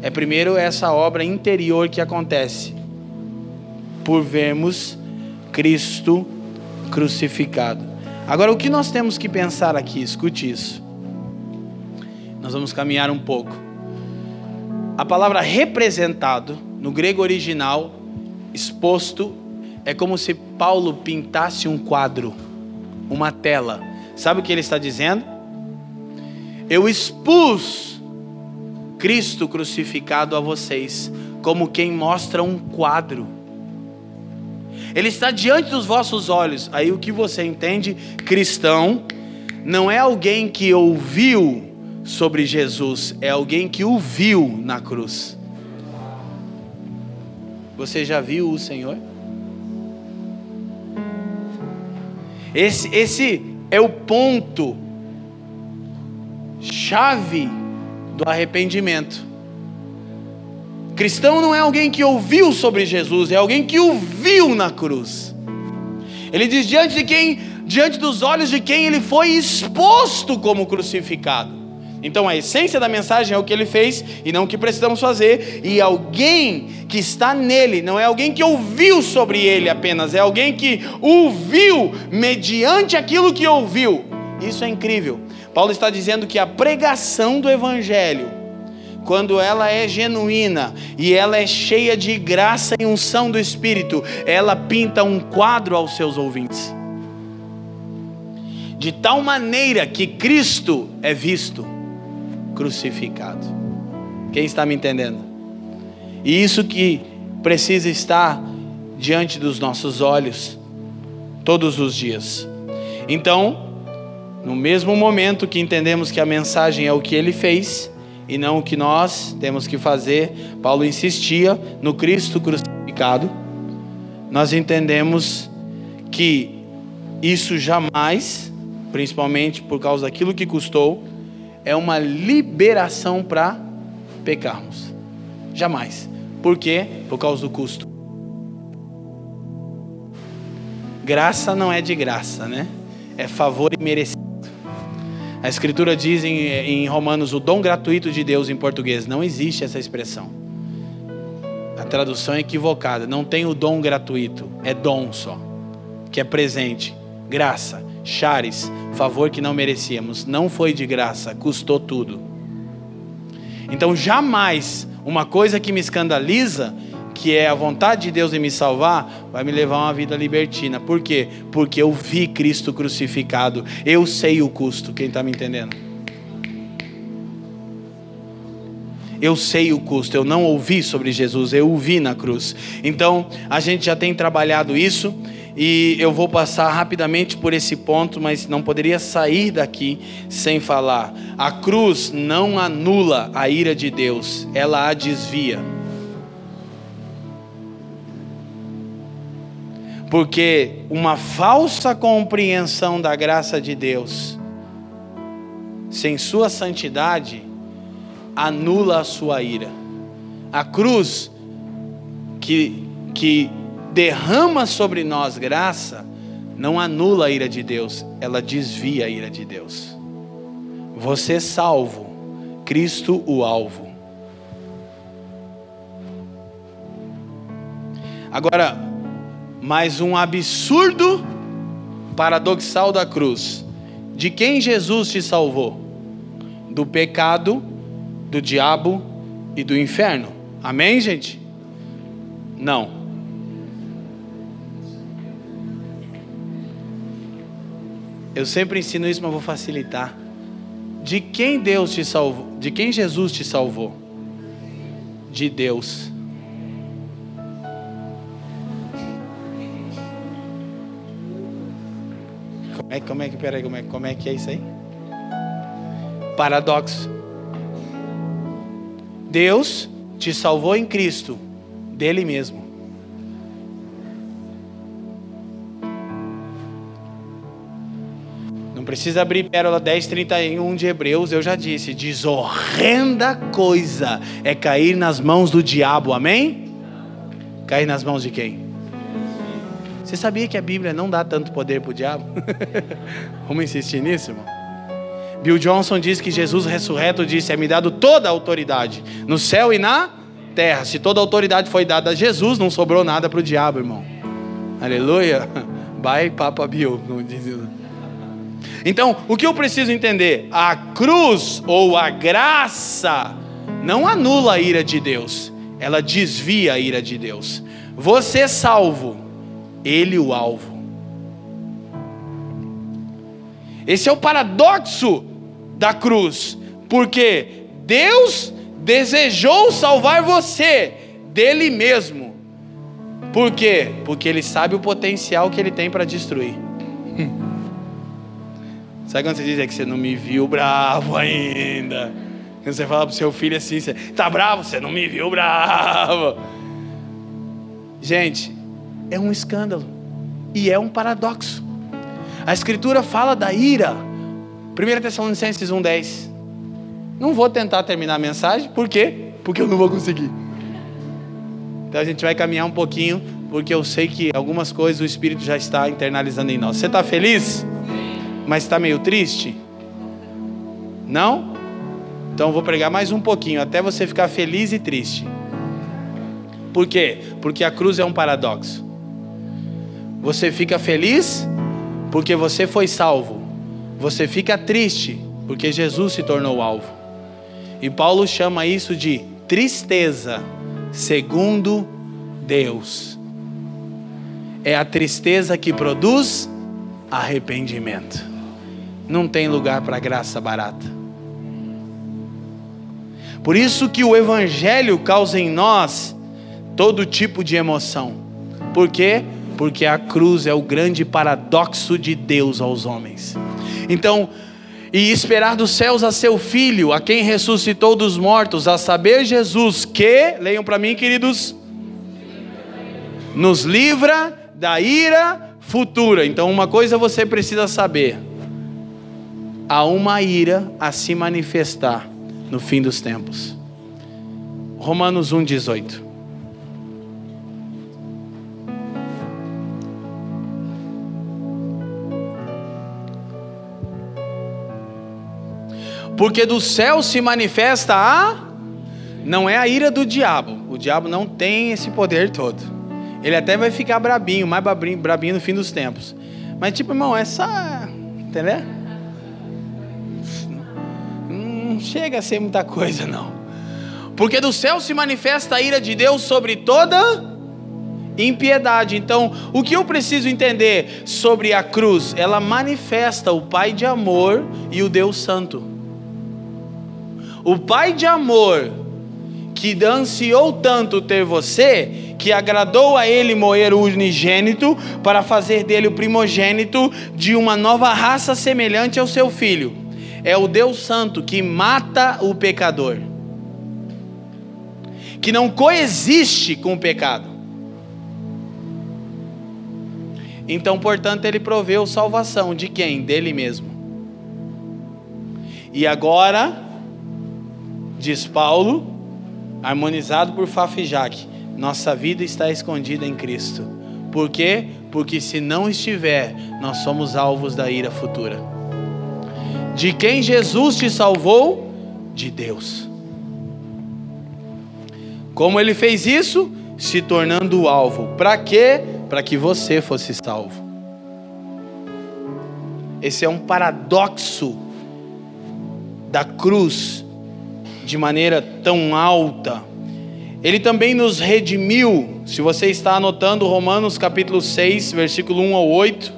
[0.00, 2.74] É primeiro essa obra interior que acontece,
[4.02, 4.98] por vermos
[5.52, 6.26] Cristo
[6.90, 7.84] crucificado.
[8.26, 10.00] Agora, o que nós temos que pensar aqui?
[10.00, 10.82] Escute isso.
[12.40, 13.54] Nós vamos caminhar um pouco.
[14.96, 17.92] A palavra representado, no grego original,
[18.54, 19.47] exposto,
[19.88, 22.34] é como se Paulo pintasse um quadro,
[23.08, 23.80] uma tela.
[24.14, 25.24] Sabe o que ele está dizendo?
[26.68, 27.98] Eu expus
[28.98, 31.10] Cristo crucificado a vocês,
[31.40, 33.26] como quem mostra um quadro.
[34.94, 36.68] Ele está diante dos vossos olhos.
[36.70, 37.94] Aí o que você entende?
[38.26, 39.04] Cristão
[39.64, 41.64] não é alguém que ouviu
[42.04, 45.34] sobre Jesus, é alguém que o viu na cruz.
[47.78, 49.07] Você já viu o Senhor?
[52.58, 53.40] Esse, esse
[53.70, 54.76] é o ponto
[56.60, 57.48] chave
[58.16, 59.24] do arrependimento.
[60.96, 65.32] Cristão não é alguém que ouviu sobre Jesus, é alguém que o viu na cruz.
[66.32, 71.52] Ele diz diante de quem, diante dos olhos de quem ele foi exposto como crucificado.
[72.02, 75.00] Então a essência da mensagem é o que ele fez e não o que precisamos
[75.00, 75.60] fazer.
[75.64, 80.52] E alguém que está nele não é alguém que ouviu sobre ele apenas, é alguém
[80.52, 84.04] que ouviu mediante aquilo que ouviu.
[84.40, 85.18] Isso é incrível.
[85.52, 88.30] Paulo está dizendo que a pregação do evangelho,
[89.04, 94.54] quando ela é genuína e ela é cheia de graça e unção do Espírito, ela
[94.54, 96.72] pinta um quadro aos seus ouvintes.
[98.78, 101.77] De tal maneira que Cristo é visto
[102.58, 103.46] crucificado.
[104.32, 105.18] Quem está me entendendo?
[106.24, 107.00] E isso que
[107.40, 108.42] precisa estar
[108.98, 110.58] diante dos nossos olhos
[111.44, 112.48] todos os dias.
[113.08, 113.70] Então,
[114.44, 117.88] no mesmo momento que entendemos que a mensagem é o que ele fez
[118.28, 123.30] e não o que nós temos que fazer, Paulo insistia no Cristo crucificado.
[124.32, 125.48] Nós entendemos
[126.10, 126.58] que
[127.22, 128.52] isso jamais,
[128.90, 131.04] principalmente por causa daquilo que custou,
[131.68, 133.60] é uma liberação para
[134.24, 134.90] pecarmos.
[135.52, 136.08] Jamais.
[136.42, 136.86] Por quê?
[137.10, 137.86] Por causa do custo.
[141.04, 142.66] Graça não é de graça, né?
[143.18, 144.18] É favor e merecido.
[145.42, 149.06] A Escritura diz em, em Romanos o dom gratuito de Deus em português.
[149.06, 150.30] Não existe essa expressão.
[151.78, 153.06] A tradução é equivocada.
[153.06, 154.50] Não tem o dom gratuito.
[154.64, 155.38] É dom só.
[156.10, 156.96] Que é presente.
[157.28, 157.84] Graça.
[158.08, 158.72] Chares.
[158.94, 160.24] Favor que não merecíamos.
[160.24, 161.34] Não foi de graça.
[161.34, 162.20] Custou tudo.
[163.70, 166.74] Então jamais uma coisa que me escandaliza
[167.14, 170.16] que é a vontade de Deus em me salvar, vai me levar a uma vida
[170.16, 170.78] libertina.
[170.78, 171.26] Por quê?
[171.50, 173.64] Porque eu vi Cristo crucificado.
[173.84, 174.92] Eu sei o custo.
[174.92, 175.76] Quem está me entendendo?
[179.20, 182.54] Eu sei o custo, eu não ouvi sobre Jesus, eu o vi na cruz.
[182.84, 185.12] Então, a gente já tem trabalhado isso
[185.58, 189.98] e eu vou passar rapidamente por esse ponto, mas não poderia sair daqui
[190.28, 191.12] sem falar.
[191.36, 195.58] A cruz não anula a ira de Deus, ela a desvia.
[200.10, 204.38] porque uma falsa compreensão da graça de Deus,
[205.90, 207.44] sem sua santidade,
[208.34, 209.68] anula a sua ira.
[210.50, 211.30] A cruz
[212.40, 213.50] que, que
[213.92, 216.04] derrama sobre nós graça,
[216.56, 219.96] não anula a ira de Deus, ela desvia a ira de Deus.
[220.96, 222.06] Você é salvo,
[222.64, 223.86] Cristo o alvo.
[228.30, 228.76] Agora,
[229.62, 231.24] mas um absurdo
[232.16, 233.64] paradoxal da cruz.
[234.14, 235.80] De quem Jesus te salvou?
[236.70, 237.62] Do pecado,
[238.30, 239.00] do diabo
[239.56, 240.28] e do inferno.
[240.62, 241.40] Amém, gente?
[242.56, 242.97] Não.
[248.38, 250.16] Eu sempre ensino isso, mas vou facilitar.
[251.02, 252.56] De quem Deus te salvou?
[252.60, 253.96] De quem Jesus te salvou?
[255.32, 256.08] De Deus.
[262.76, 264.62] Como é, como é que, peraí, como é, como é que é isso aí?
[266.36, 267.10] Paradoxo.
[269.28, 271.36] Deus te salvou em Cristo,
[271.92, 272.67] dele mesmo.
[278.88, 281.92] Precisa abrir Pérola 10, 31 de Hebreus, eu já disse.
[281.92, 286.72] Diz: horrenda coisa é cair nas mãos do diabo, amém?
[287.66, 288.66] Cair nas mãos de quem?
[290.02, 292.24] Você sabia que a Bíblia não dá tanto poder para o diabo?
[293.46, 294.46] Vamos insistir nisso, irmão?
[295.42, 299.70] Bill Johnson diz que Jesus ressurreto disse: É me dado toda a autoridade no céu
[299.70, 300.08] e na
[300.54, 300.86] terra.
[300.86, 304.02] Se toda a autoridade foi dada a Jesus, não sobrou nada para o diabo, irmão.
[304.80, 305.46] Aleluia.
[306.00, 306.98] Bye, Papa Bill.
[308.84, 310.48] Então, o que eu preciso entender?
[310.50, 313.34] A cruz ou a graça
[313.82, 317.62] não anula a ira de Deus, ela desvia a ira de Deus.
[317.96, 319.16] Você é salvo
[319.84, 320.78] ele o alvo.
[323.86, 325.24] Esse é o paradoxo
[325.78, 326.58] da cruz,
[326.88, 330.92] porque Deus desejou salvar você
[331.32, 332.34] dele mesmo.
[333.32, 333.90] Por quê?
[334.04, 336.54] Porque ele sabe o potencial que ele tem para destruir.
[339.08, 342.12] Sabe quando você diz é que você não me viu bravo ainda?
[342.62, 345.30] Quando você fala para o seu filho assim, você tá bravo, você não me viu
[345.30, 346.38] bravo.
[348.02, 348.54] Gente,
[349.10, 349.86] é um escândalo
[350.54, 351.64] e é um paradoxo.
[352.46, 353.94] A Escritura fala da ira.
[353.94, 356.28] 1 Tessalonicenses 1,10.
[357.18, 359.32] Não vou tentar terminar a mensagem, por quê?
[359.42, 360.30] Porque eu não vou conseguir.
[361.88, 365.42] Então a gente vai caminhar um pouquinho, porque eu sei que algumas coisas o Espírito
[365.42, 366.76] já está internalizando em nós.
[366.76, 367.64] Você está feliz?
[368.48, 369.54] Mas está meio triste?
[371.06, 371.52] Não?
[372.32, 375.28] Então vou pregar mais um pouquinho, até você ficar feliz e triste.
[376.72, 377.18] Por quê?
[377.42, 378.82] Porque a cruz é um paradoxo.
[380.22, 381.46] Você fica feliz
[382.10, 383.42] porque você foi salvo.
[384.00, 386.90] Você fica triste porque Jesus se tornou alvo.
[387.82, 390.42] E Paulo chama isso de tristeza
[390.90, 391.86] segundo
[392.46, 393.18] Deus.
[394.64, 396.48] É a tristeza que produz
[397.10, 398.27] arrependimento.
[399.08, 400.86] Não tem lugar para graça barata.
[403.42, 406.14] Por isso que o evangelho causa em nós
[406.76, 408.14] todo tipo de emoção.
[408.74, 409.24] Por quê?
[409.58, 413.36] porque a cruz é o grande paradoxo de Deus aos homens.
[413.88, 414.30] Então,
[414.92, 419.84] e esperar dos céus a seu filho, a quem ressuscitou dos mortos, a saber, Jesus,
[419.84, 421.56] que, leiam para mim, queridos,
[423.34, 426.24] nos livra da ira futura.
[426.24, 428.16] Então, uma coisa você precisa saber:
[429.68, 432.08] há uma ira a se manifestar
[432.50, 433.54] no fim dos tempos.
[434.78, 436.08] Romanos 1,18.
[446.16, 448.48] Porque do céu se manifesta a.
[449.24, 450.58] Não é a ira do diabo.
[450.68, 452.60] O diabo não tem esse poder todo.
[453.22, 456.16] Ele até vai ficar brabinho, mais brabinho, brabinho no fim dos tempos.
[456.58, 457.88] Mas, tipo, irmão, essa.
[458.18, 458.77] Entendeu?
[461.78, 463.30] Não chega a ser muita coisa, não.
[464.16, 466.98] Porque do céu se manifesta a ira de Deus sobre toda
[468.18, 468.96] impiedade.
[468.96, 472.16] Então, o que eu preciso entender sobre a cruz?
[472.16, 475.62] Ela manifesta o Pai de amor e o Deus Santo.
[477.44, 478.72] O Pai de amor,
[479.54, 485.86] que ansiou tanto ter você, que agradou a ele moer o unigênito, para fazer dele
[485.86, 489.87] o primogênito de uma nova raça semelhante ao seu filho.
[490.28, 492.98] É o Deus Santo que mata o pecador,
[495.22, 497.26] que não coexiste com o pecado.
[500.46, 503.00] Então, portanto, ele proveu salvação de quem?
[503.00, 503.70] Dele mesmo.
[505.72, 506.62] E agora
[507.98, 508.86] diz Paulo,
[509.62, 511.26] harmonizado por Fafijak,
[511.56, 513.66] nossa vida está escondida em Cristo.
[514.12, 514.66] Por quê?
[514.92, 518.57] Porque se não estiver, nós somos alvos da ira futura.
[519.78, 521.70] De quem Jesus te salvou?
[522.12, 522.88] De Deus.
[525.34, 526.50] Como ele fez isso?
[526.76, 528.08] Se tornando o alvo.
[528.16, 528.80] Para quê?
[529.08, 530.60] Para que você fosse salvo.
[533.00, 534.58] Esse é um paradoxo
[536.10, 537.04] da cruz
[537.84, 539.62] de maneira tão alta.
[540.42, 542.22] Ele também nos redimiu.
[542.26, 546.12] Se você está anotando Romanos capítulo 6, versículo 1 ao 8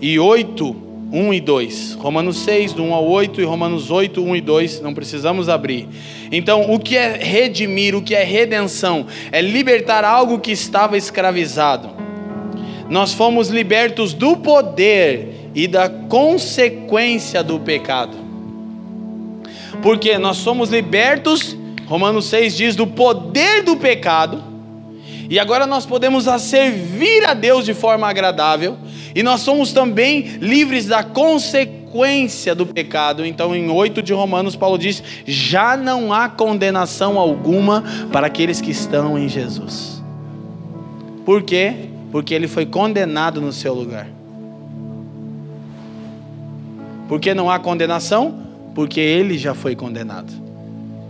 [0.00, 1.94] e 8, 1 e 2.
[1.94, 5.88] Romanos 6, do 1 ao 8 e Romanos 8, 1 e 2, não precisamos abrir.
[6.30, 9.06] Então, o que é redimir, o que é redenção?
[9.30, 11.90] É libertar algo que estava escravizado.
[12.88, 18.26] Nós fomos libertos do poder e da consequência do pecado
[19.86, 24.42] porque nós somos libertos, Romanos 6 diz, do poder do pecado,
[25.28, 28.76] e agora nós podemos servir a Deus de forma agradável,
[29.16, 33.26] e nós somos também livres da consequência do pecado.
[33.26, 38.70] Então, em 8 de Romanos, Paulo diz: já não há condenação alguma para aqueles que
[38.70, 40.00] estão em Jesus.
[41.24, 41.88] Por quê?
[42.12, 44.06] Porque ele foi condenado no seu lugar.
[47.08, 48.46] Por que não há condenação?
[48.76, 50.30] porque ele já foi condenado.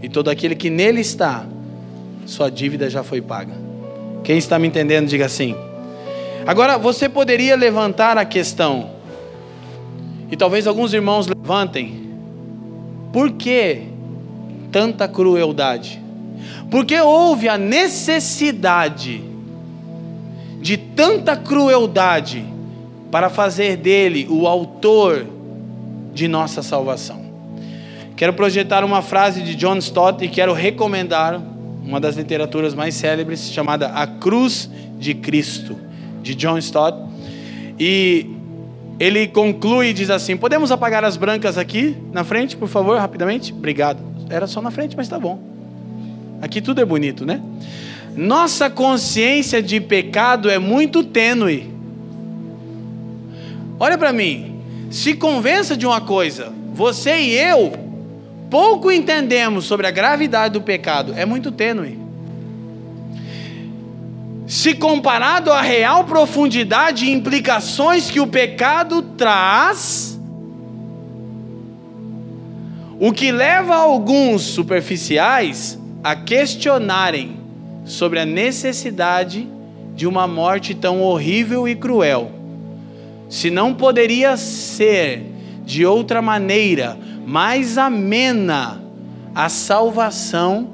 [0.00, 1.44] E todo aquele que nele está,
[2.24, 3.54] sua dívida já foi paga.
[4.22, 5.56] Quem está me entendendo, diga assim.
[6.46, 8.90] Agora, você poderia levantar a questão,
[10.30, 12.08] e talvez alguns irmãos levantem,
[13.12, 13.82] por que
[14.70, 16.00] tanta crueldade?
[16.70, 19.24] Porque houve a necessidade
[20.60, 22.44] de tanta crueldade
[23.10, 25.26] para fazer dele o autor
[26.12, 27.24] de nossa salvação.
[28.16, 31.40] Quero projetar uma frase de John Stott e quero recomendar
[31.84, 35.85] uma das literaturas mais célebres chamada A Cruz de Cristo,
[36.26, 36.98] de John Stott.
[37.78, 38.26] E
[38.98, 43.52] ele conclui e diz assim: Podemos apagar as brancas aqui na frente, por favor, rapidamente?
[43.52, 44.02] Obrigado.
[44.28, 45.38] Era só na frente, mas tá bom.
[46.42, 47.40] Aqui tudo é bonito, né?
[48.16, 51.70] Nossa consciência de pecado é muito tênue.
[53.78, 54.54] Olha para mim.
[54.90, 57.72] Se convença de uma coisa: você e eu
[58.50, 62.05] pouco entendemos sobre a gravidade do pecado é muito tênue.
[64.46, 70.18] Se comparado à real profundidade e implicações que o pecado traz,
[73.00, 77.40] o que leva alguns superficiais a questionarem
[77.84, 79.48] sobre a necessidade
[79.94, 82.30] de uma morte tão horrível e cruel.
[83.28, 85.24] Se não poderia ser
[85.64, 88.80] de outra maneira, mais amena
[89.34, 90.68] a salvação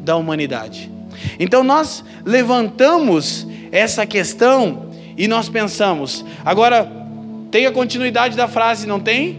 [0.00, 0.91] da humanidade.
[1.38, 6.90] Então nós levantamos essa questão e nós pensamos, agora
[7.50, 9.38] tem a continuidade da frase, não tem?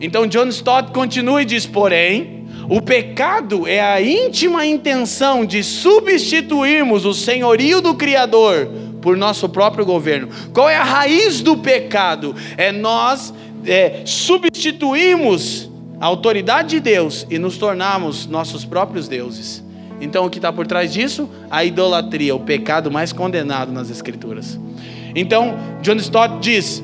[0.00, 7.04] Então John Stott continua e diz: porém, o pecado é a íntima intenção de substituirmos
[7.04, 8.68] o senhorio do Criador
[9.00, 10.28] por nosso próprio governo.
[10.52, 12.34] Qual é a raiz do pecado?
[12.56, 13.32] É nós
[13.66, 19.63] é, substituirmos a autoridade de Deus e nos tornarmos nossos próprios deuses.
[20.00, 21.28] Então o que está por trás disso?
[21.50, 24.58] A idolatria, o pecado mais condenado nas Escrituras.
[25.14, 26.82] Então, John Stott diz: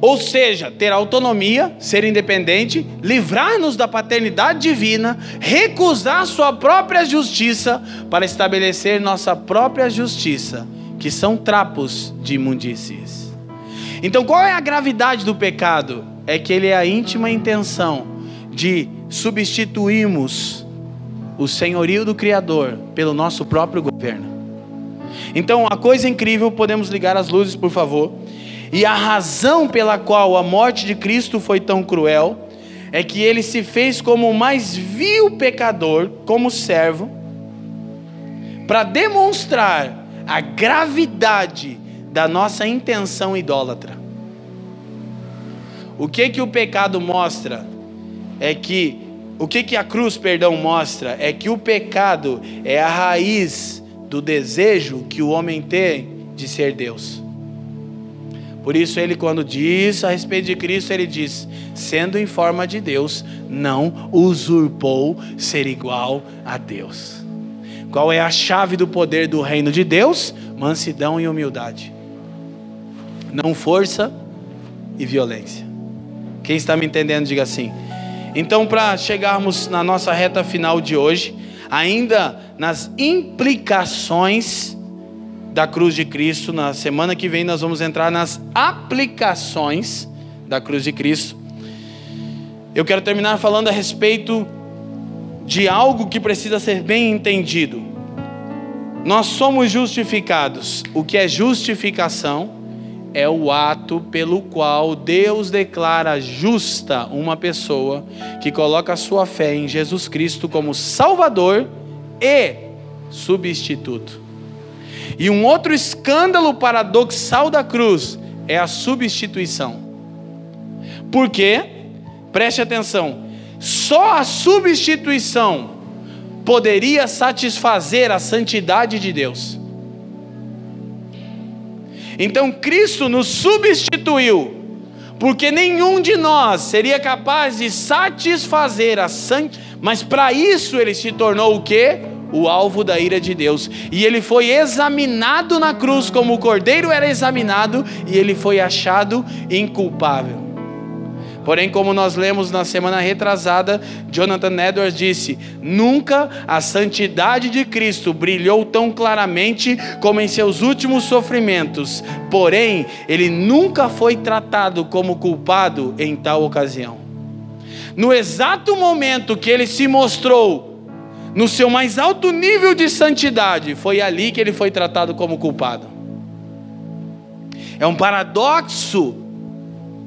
[0.00, 8.24] ou seja, ter autonomia, ser independente, livrar-nos da paternidade divina, recusar sua própria justiça para
[8.24, 10.66] estabelecer nossa própria justiça,
[11.00, 13.32] que são trapos de imundícies.
[14.00, 16.04] Então, qual é a gravidade do pecado?
[16.26, 18.06] É que ele é a íntima intenção
[18.52, 20.64] de substituirmos
[21.38, 24.36] o senhorio do Criador pelo nosso próprio governo.
[25.34, 28.12] Então, a coisa incrível, podemos ligar as luzes, por favor
[28.72, 32.48] e a razão pela qual a morte de Cristo foi tão cruel
[32.92, 37.10] é que ele se fez como o mais vil pecador, como servo,
[38.66, 41.78] para demonstrar a gravidade
[42.12, 43.96] da nossa intenção idólatra.
[45.98, 47.66] O que que o pecado mostra
[48.38, 49.07] é que
[49.38, 54.20] o que que a cruz, perdão, mostra é que o pecado é a raiz do
[54.20, 57.22] desejo que o homem tem de ser Deus.
[58.64, 62.80] Por isso, ele, quando diz a respeito de Cristo, ele diz: sendo em forma de
[62.80, 67.24] Deus, não usurpou ser igual a Deus.
[67.90, 70.34] Qual é a chave do poder do reino de Deus?
[70.56, 71.92] Mansidão e humildade,
[73.32, 74.12] não força
[74.98, 75.64] e violência.
[76.42, 77.72] Quem está me entendendo, diga assim.
[78.34, 81.34] Então, para chegarmos na nossa reta final de hoje,
[81.70, 84.76] ainda nas implicações
[85.52, 86.52] da cruz de Cristo.
[86.52, 90.08] Na semana que vem nós vamos entrar nas aplicações
[90.46, 91.36] da cruz de Cristo.
[92.74, 94.46] Eu quero terminar falando a respeito
[95.44, 97.82] de algo que precisa ser bem entendido.
[99.04, 100.84] Nós somos justificados.
[100.92, 102.57] O que é justificação?
[103.14, 108.04] É o ato pelo qual Deus declara justa uma pessoa
[108.42, 111.66] que coloca sua fé em Jesus Cristo como Salvador
[112.20, 112.54] e
[113.10, 114.20] substituto.
[115.18, 119.80] E um outro escândalo paradoxal da cruz é a substituição.
[121.10, 121.64] Por quê?
[122.32, 123.24] Preste atenção.
[123.58, 125.78] Só a substituição
[126.44, 129.57] poderia satisfazer a santidade de Deus.
[132.18, 134.56] Então Cristo nos substituiu,
[135.18, 141.12] porque nenhum de nós seria capaz de satisfazer a santidade, mas para isso ele se
[141.12, 142.00] tornou o que?
[142.30, 143.70] o alvo da ira de Deus.
[143.90, 149.24] E ele foi examinado na cruz como o cordeiro era examinado e ele foi achado
[149.50, 150.47] inculpável.
[151.48, 153.80] Porém, como nós lemos na semana retrasada,
[154.10, 161.04] Jonathan Edwards disse: Nunca a santidade de Cristo brilhou tão claramente como em seus últimos
[161.04, 162.04] sofrimentos.
[162.30, 166.98] Porém, ele nunca foi tratado como culpado em tal ocasião.
[167.96, 170.82] No exato momento que ele se mostrou
[171.34, 175.86] no seu mais alto nível de santidade, foi ali que ele foi tratado como culpado.
[177.80, 179.14] É um paradoxo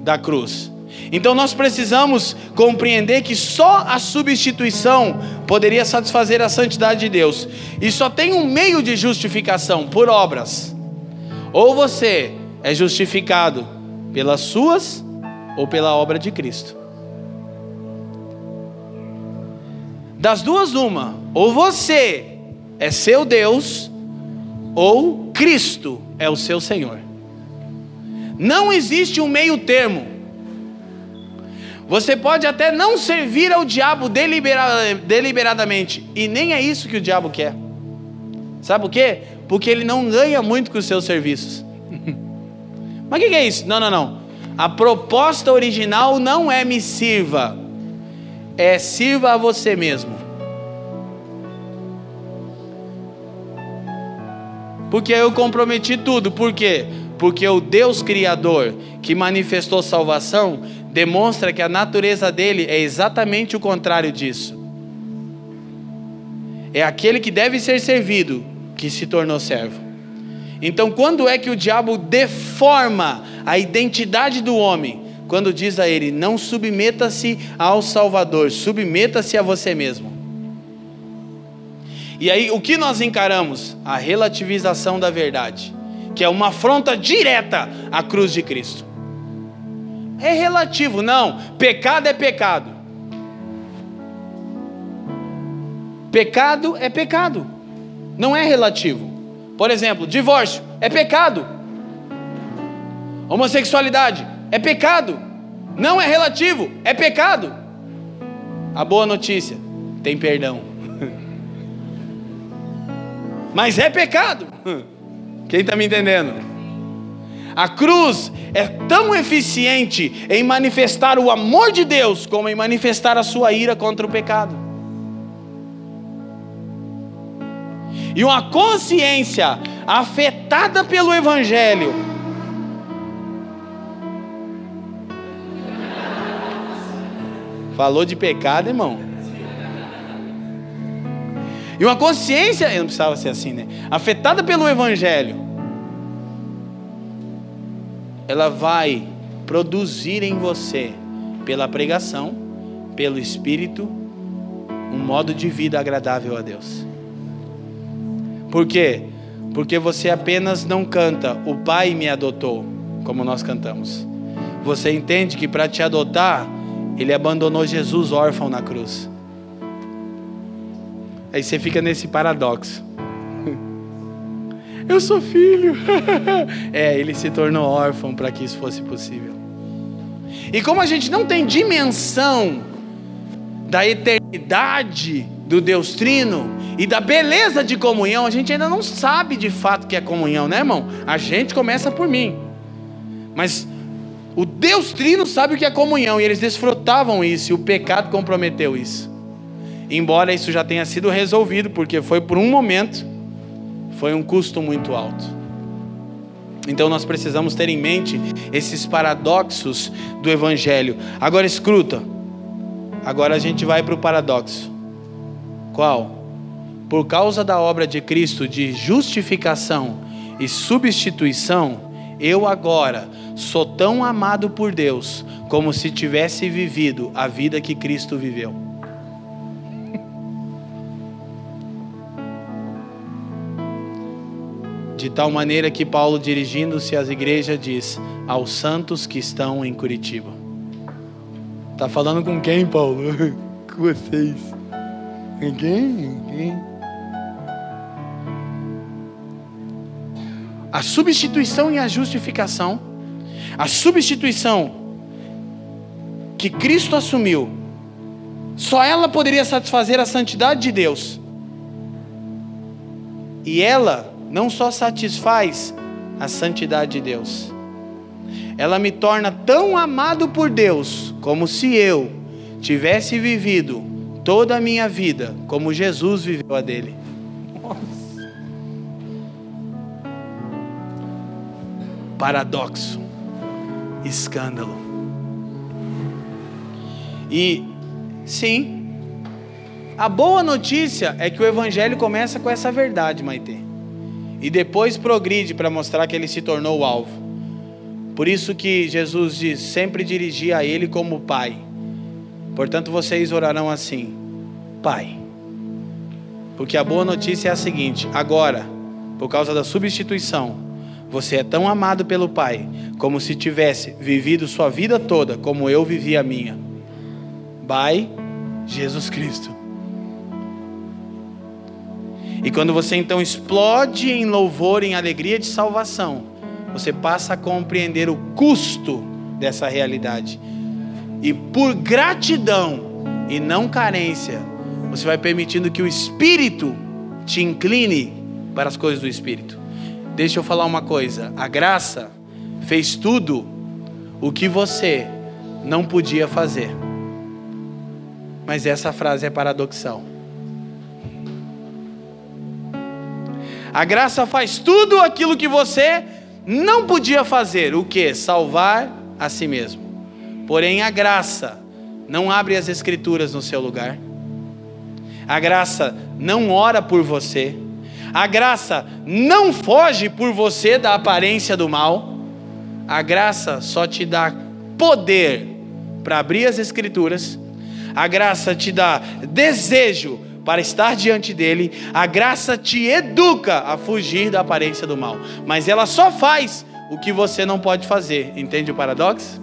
[0.04, 0.71] da cruz.
[1.12, 7.47] Então nós precisamos compreender que só a substituição poderia satisfazer a santidade de Deus.
[7.82, 10.74] E só tem um meio de justificação por obras.
[11.51, 12.32] Ou você
[12.64, 13.68] é justificado
[14.14, 15.03] pelas suas
[15.57, 16.78] ou pela obra de Cristo.
[20.18, 21.16] Das duas, uma.
[21.34, 22.38] Ou você
[22.80, 23.91] é seu Deus,
[24.76, 26.99] ou Cristo é o seu Senhor.
[28.38, 30.11] Não existe um meio termo.
[31.92, 37.30] Você pode até não servir ao diabo deliberadamente, e nem é isso que o diabo
[37.30, 37.54] quer.
[38.62, 39.24] Sabe por quê?
[39.46, 41.66] Porque ele não ganha muito com os seus serviços.
[43.10, 43.68] Mas o que, que é isso?
[43.68, 44.22] Não, não, não.
[44.58, 47.58] A proposta original não é me sirva,
[48.58, 50.16] é sirva a você mesmo.
[54.89, 56.32] Porque eu comprometi tudo.
[56.32, 56.86] Por quê?
[57.18, 60.62] Porque o Deus Criador que manifestou salvação
[60.92, 64.60] demonstra que a natureza dele é exatamente o contrário disso.
[66.74, 68.44] É aquele que deve ser servido
[68.78, 69.80] que se tornou servo.
[70.62, 75.12] Então, quando é que o diabo deforma a identidade do homem?
[75.32, 80.12] quando diz a ele: Não submeta-se ao Salvador, submeta-se a você mesmo.
[82.20, 83.78] E aí, o que nós encaramos?
[83.86, 85.74] A relativização da verdade,
[86.14, 88.84] que é uma afronta direta à cruz de Cristo.
[90.22, 91.40] É relativo, não.
[91.58, 92.82] Pecado é pecado.
[96.12, 97.48] Pecado é pecado,
[98.18, 99.10] não é relativo.
[99.58, 101.46] Por exemplo, divórcio é pecado.
[103.30, 105.18] Homossexualidade é pecado.
[105.78, 107.56] Não é relativo, é pecado.
[108.76, 109.56] A boa notícia,
[110.04, 110.60] tem perdão.
[113.56, 114.48] mas é pecado.
[115.48, 116.51] Quem está me entendendo?
[117.56, 123.24] A cruz é tão eficiente em manifestar o amor de Deus como em manifestar a
[123.24, 124.56] sua ira contra o pecado.
[128.16, 131.93] E uma consciência afetada pelo Evangelho.
[137.78, 138.99] Falou de pecado, irmão.
[141.80, 143.66] E uma consciência, eu não precisava ser assim, né?
[143.89, 145.51] Afetada pelo Evangelho,
[148.32, 149.06] ela vai
[149.46, 150.94] produzir em você,
[151.46, 152.34] pela pregação,
[152.96, 156.86] pelo Espírito, um modo de vida agradável a Deus.
[158.50, 159.04] Por quê?
[159.54, 162.64] Porque você apenas não canta, o Pai me adotou,
[163.04, 164.08] como nós cantamos.
[164.64, 166.48] Você entende que para te adotar,
[166.98, 169.10] Ele abandonou Jesus órfão na cruz.
[171.34, 172.82] Aí você fica nesse paradoxo.
[174.92, 175.74] Eu sou filho.
[176.74, 179.34] é, ele se tornou órfão para que isso fosse possível.
[180.52, 182.62] E como a gente não tem dimensão
[183.70, 189.38] da eternidade do Deus Trino e da beleza de comunhão, a gente ainda não sabe
[189.38, 190.88] de fato que é comunhão, né, irmão?
[191.08, 192.38] A gente começa por mim.
[193.34, 193.66] Mas
[194.36, 198.10] o Deus Trino sabe o que é comunhão e eles desfrutavam isso e o pecado
[198.10, 199.10] comprometeu isso.
[199.89, 203.06] Embora isso já tenha sido resolvido, porque foi por um momento,
[204.02, 205.24] foi um custo muito alto.
[206.68, 208.20] Então nós precisamos ter em mente
[208.52, 209.91] esses paradoxos
[210.24, 210.97] do Evangelho.
[211.20, 212.02] Agora escuta,
[213.06, 214.72] agora a gente vai para o paradoxo.
[215.72, 216.26] Qual?
[216.89, 219.99] Por causa da obra de Cristo de justificação
[220.39, 227.62] e substituição, eu agora sou tão amado por Deus como se tivesse vivido a vida
[227.62, 228.71] que Cristo viveu.
[235.12, 240.30] Tal maneira que Paulo, dirigindo-se às igrejas, diz: aos santos que estão em Curitiba.
[241.78, 243.01] Tá falando com quem, Paulo?
[243.68, 244.36] com vocês.
[245.39, 246.22] Quem?
[246.30, 246.72] quem?
[250.72, 252.80] A substituição e a justificação,
[253.57, 254.72] a substituição
[256.38, 257.49] que Cristo assumiu,
[258.55, 261.20] só ela poderia satisfazer a santidade de Deus.
[263.43, 265.74] E ela não só satisfaz
[266.20, 267.52] a santidade de Deus,
[268.58, 272.12] ela me torna tão amado por Deus como se eu
[272.62, 273.84] tivesse vivido
[274.24, 276.96] toda a minha vida como Jesus viveu a dele.
[277.62, 278.32] Nossa.
[282.18, 283.02] Paradoxo,
[284.06, 284.80] escândalo.
[287.30, 287.66] E
[288.26, 288.94] sim,
[289.98, 293.71] a boa notícia é que o evangelho começa com essa verdade, Maite
[294.42, 297.12] e depois progride para mostrar que ele se tornou o alvo.
[298.16, 301.56] Por isso que Jesus diz: sempre dirigir a ele como Pai.
[302.56, 304.14] Portanto, vocês orarão assim:
[304.82, 305.18] Pai.
[306.58, 308.66] Porque a boa notícia é a seguinte: agora,
[309.18, 310.56] por causa da substituição,
[311.10, 312.68] você é tão amado pelo Pai,
[312.98, 316.58] como se tivesse vivido sua vida toda como eu vivi a minha.
[317.68, 318.10] Pai,
[318.66, 319.61] Jesus Cristo.
[322.43, 326.24] E quando você então explode em louvor, em alegria de salvação,
[326.74, 329.04] você passa a compreender o custo
[329.39, 330.39] dessa realidade.
[331.22, 332.80] E por gratidão
[333.30, 334.39] e não carência,
[334.89, 336.76] você vai permitindo que o Espírito
[337.26, 338.12] te incline
[338.55, 339.59] para as coisas do Espírito.
[340.16, 342.12] Deixa eu falar uma coisa: a graça
[342.63, 343.46] fez tudo
[344.20, 345.08] o que você
[345.63, 346.70] não podia fazer.
[348.46, 350.11] Mas essa frase é paradoxal.
[353.74, 356.04] A graça faz tudo aquilo que você
[356.46, 357.74] não podia fazer.
[357.76, 358.14] O que?
[358.14, 358.89] Salvar
[359.20, 359.82] a si mesmo.
[360.48, 361.60] Porém, a graça
[362.08, 363.98] não abre as escrituras no seu lugar.
[365.28, 367.56] A graça não ora por você.
[368.14, 372.14] A graça não foge por você da aparência do mal.
[372.88, 374.34] A graça só te dá
[374.78, 375.48] poder
[376.04, 377.39] para abrir as escrituras.
[377.96, 384.32] A graça te dá desejo para estar diante dele, a graça te educa a fugir
[384.32, 388.34] da aparência do mal, mas ela só faz o que você não pode fazer.
[388.36, 389.42] Entende o paradoxo?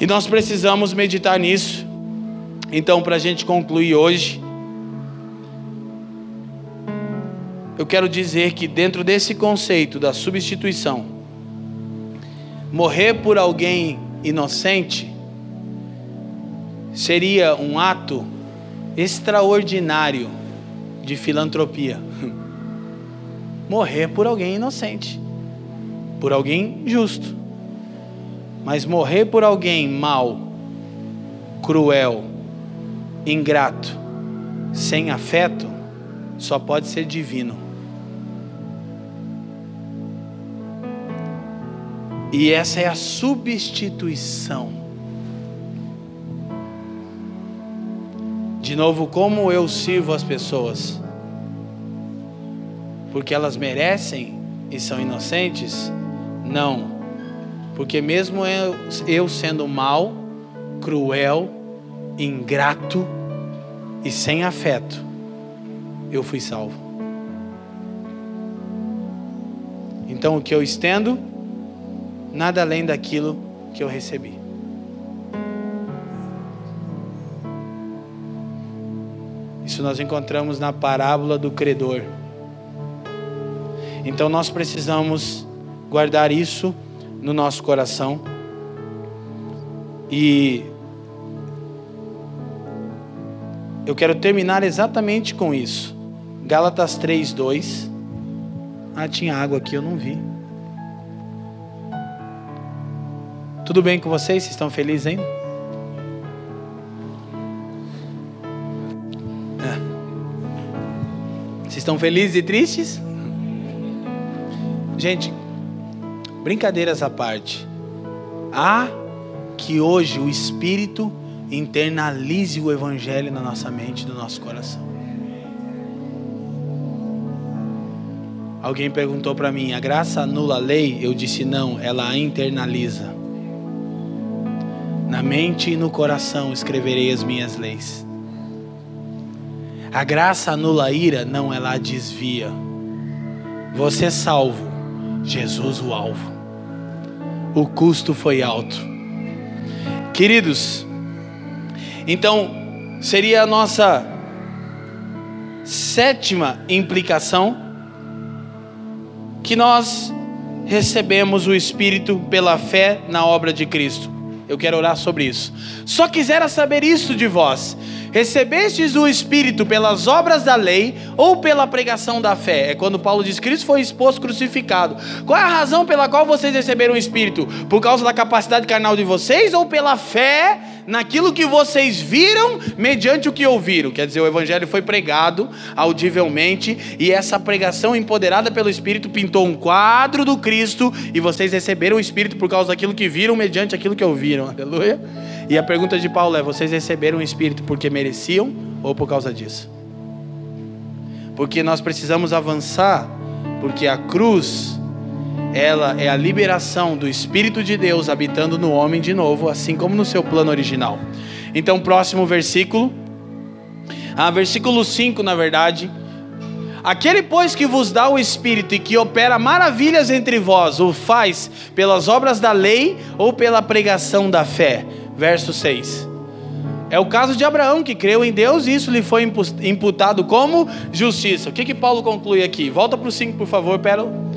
[0.00, 1.86] E nós precisamos meditar nisso.
[2.72, 4.40] Então, para a gente concluir hoje,
[7.78, 11.04] eu quero dizer que dentro desse conceito da substituição,
[12.72, 15.11] morrer por alguém inocente
[16.94, 18.24] seria um ato
[18.96, 20.28] extraordinário
[21.04, 21.98] de filantropia.
[23.68, 25.18] Morrer por alguém inocente,
[26.20, 27.42] por alguém justo.
[28.64, 30.52] Mas morrer por alguém mau,
[31.62, 32.22] cruel,
[33.26, 33.98] ingrato,
[34.72, 35.66] sem afeto,
[36.38, 37.56] só pode ser divino.
[42.32, 44.81] E essa é a substituição.
[48.62, 50.98] De novo, como eu sirvo as pessoas?
[53.10, 54.38] Porque elas merecem
[54.70, 55.92] e são inocentes?
[56.46, 56.92] Não.
[57.76, 58.74] Porque mesmo eu,
[59.06, 60.12] eu sendo mal,
[60.80, 61.50] cruel,
[62.16, 63.06] ingrato
[64.02, 65.04] e sem afeto,
[66.10, 66.80] eu fui salvo.
[70.08, 71.32] Então o que eu estendo?
[72.32, 73.36] nada além daquilo
[73.74, 74.41] que eu recebi.
[79.82, 82.02] Nós encontramos na parábola do credor.
[84.04, 85.46] Então nós precisamos
[85.90, 86.74] guardar isso
[87.20, 88.20] no nosso coração.
[90.10, 90.64] E
[93.86, 95.96] eu quero terminar exatamente com isso.
[96.44, 97.90] Gálatas 3:2.
[98.94, 100.18] Ah, tinha água aqui, eu não vi.
[103.64, 104.42] Tudo bem com vocês?
[104.42, 105.41] Vocês estão felizes ainda?
[111.82, 113.00] Estão felizes e tristes?
[114.96, 115.32] Gente,
[116.42, 117.66] brincadeiras à parte.
[118.52, 118.88] Há
[119.56, 121.12] que hoje o Espírito
[121.50, 124.80] internalize o Evangelho na nossa mente e no nosso coração.
[128.62, 130.98] Alguém perguntou para mim: a graça anula a lei?
[131.02, 133.12] Eu disse: não, ela a internaliza.
[135.08, 138.06] Na mente e no coração escreverei as minhas leis.
[139.92, 142.50] A graça anula a ira, não, ela a desvia.
[143.74, 144.66] Você é salvo,
[145.24, 146.32] Jesus o alvo.
[147.54, 148.76] O custo foi alto.
[150.14, 150.86] Queridos,
[152.06, 152.50] então
[153.00, 154.06] seria a nossa
[155.64, 157.56] sétima implicação
[159.42, 160.12] que nós
[160.66, 164.11] recebemos o Espírito pela fé na obra de Cristo.
[164.52, 165.50] Eu quero orar sobre isso.
[165.86, 167.74] Só quisera saber isso de vós.
[168.12, 172.72] Recebestes o Espírito pelas obras da lei ou pela pregação da fé?
[172.72, 174.98] É quando Paulo diz: Cristo foi exposto crucificado.
[175.24, 177.48] Qual é a razão pela qual vocês receberam o Espírito?
[177.70, 183.28] Por causa da capacidade carnal de vocês ou pela fé naquilo que vocês viram mediante
[183.28, 183.90] o que ouviram.
[183.90, 189.54] Quer dizer, o evangelho foi pregado audivelmente e essa pregação empoderada pelo Espírito pintou um
[189.54, 193.94] quadro do Cristo e vocês receberam o Espírito por causa daquilo que viram mediante aquilo
[193.96, 194.48] que ouviram.
[194.48, 195.00] Aleluia.
[195.48, 198.52] E a pergunta de Paulo é: vocês receberam o Espírito porque mereciam
[198.82, 199.70] ou por causa disso?
[201.36, 203.08] Porque nós precisamos avançar,
[203.60, 204.78] porque a cruz
[205.54, 209.94] ela é a liberação do Espírito de Deus habitando no homem de novo, assim como
[209.94, 210.98] no seu plano original.
[211.54, 212.92] Então, próximo versículo.
[214.16, 215.90] Ah, versículo 5, na verdade.
[216.82, 221.50] Aquele, pois, que vos dá o Espírito e que opera maravilhas entre vós, o faz
[221.74, 224.84] pelas obras da lei ou pela pregação da fé?
[225.16, 226.08] Verso 6.
[226.90, 229.22] É o caso de Abraão, que creu em Deus e isso lhe foi
[229.62, 231.50] imputado como justiça.
[231.50, 232.68] O que, que Paulo conclui aqui?
[232.68, 234.31] Volta para o 5, por favor, Pérola.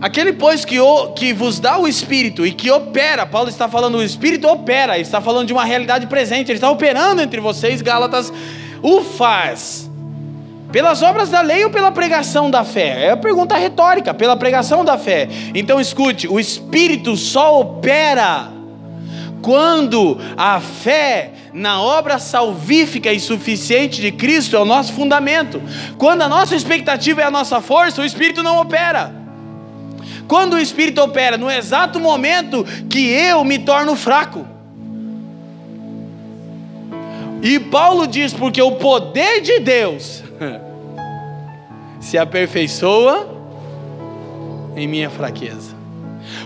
[0.00, 3.98] Aquele, pois, que, o, que vos dá o Espírito e que opera, Paulo está falando,
[3.98, 8.32] o Espírito opera, está falando de uma realidade presente, ele está operando entre vocês, Gálatas,
[8.82, 9.90] o faz.
[10.70, 13.06] Pelas obras da lei ou pela pregação da fé?
[13.06, 15.28] É a pergunta retórica, pela pregação da fé.
[15.54, 18.50] Então escute: o Espírito só opera
[19.40, 25.62] quando a fé na obra salvífica e suficiente de Cristo é o nosso fundamento.
[25.96, 29.23] Quando a nossa expectativa é a nossa força, o Espírito não opera.
[30.26, 34.46] Quando o Espírito opera, no exato momento que eu me torno fraco.
[37.42, 40.22] E Paulo diz: porque o poder de Deus
[42.00, 43.28] se aperfeiçoa
[44.76, 45.74] em minha fraqueza.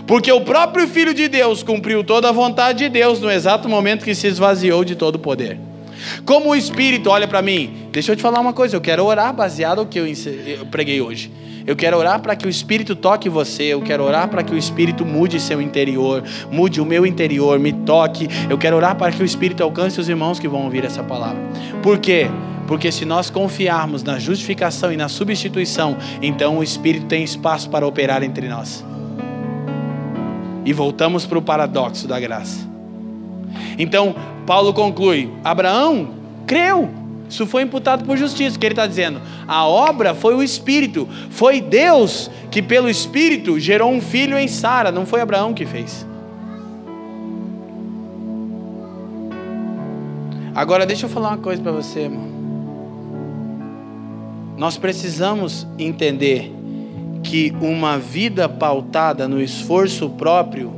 [0.05, 4.03] Porque o próprio Filho de Deus cumpriu toda a vontade de Deus no exato momento
[4.03, 5.57] que se esvaziou de todo o poder.
[6.25, 9.33] Como o Espírito olha para mim, deixa eu te falar uma coisa, eu quero orar
[9.33, 10.05] baseado no que eu
[10.71, 11.31] preguei hoje.
[11.69, 13.61] Eu quero orar para que o Espírito toque você.
[13.65, 17.71] Eu quero orar para que o Espírito mude seu interior, mude o meu interior, me
[17.71, 18.27] toque.
[18.49, 21.39] Eu quero orar para que o Espírito alcance os irmãos que vão ouvir essa palavra.
[21.83, 22.27] Por quê?
[22.65, 27.85] Porque se nós confiarmos na justificação e na substituição, então o Espírito tem espaço para
[27.85, 28.83] operar entre nós.
[30.65, 32.67] E voltamos para o paradoxo da graça.
[33.77, 34.15] Então,
[34.47, 36.15] Paulo conclui: Abraão
[36.47, 36.89] creu
[37.29, 39.21] Isso foi imputado por justiça, que ele está dizendo.
[39.47, 41.07] A obra foi o Espírito.
[41.29, 44.91] Foi Deus que, pelo Espírito, gerou um filho em Sara.
[44.91, 46.07] Não foi Abraão que fez.
[50.55, 52.27] Agora, deixa eu falar uma coisa para você, irmão.
[54.57, 56.51] Nós precisamos entender
[57.23, 60.73] que uma vida pautada no esforço próprio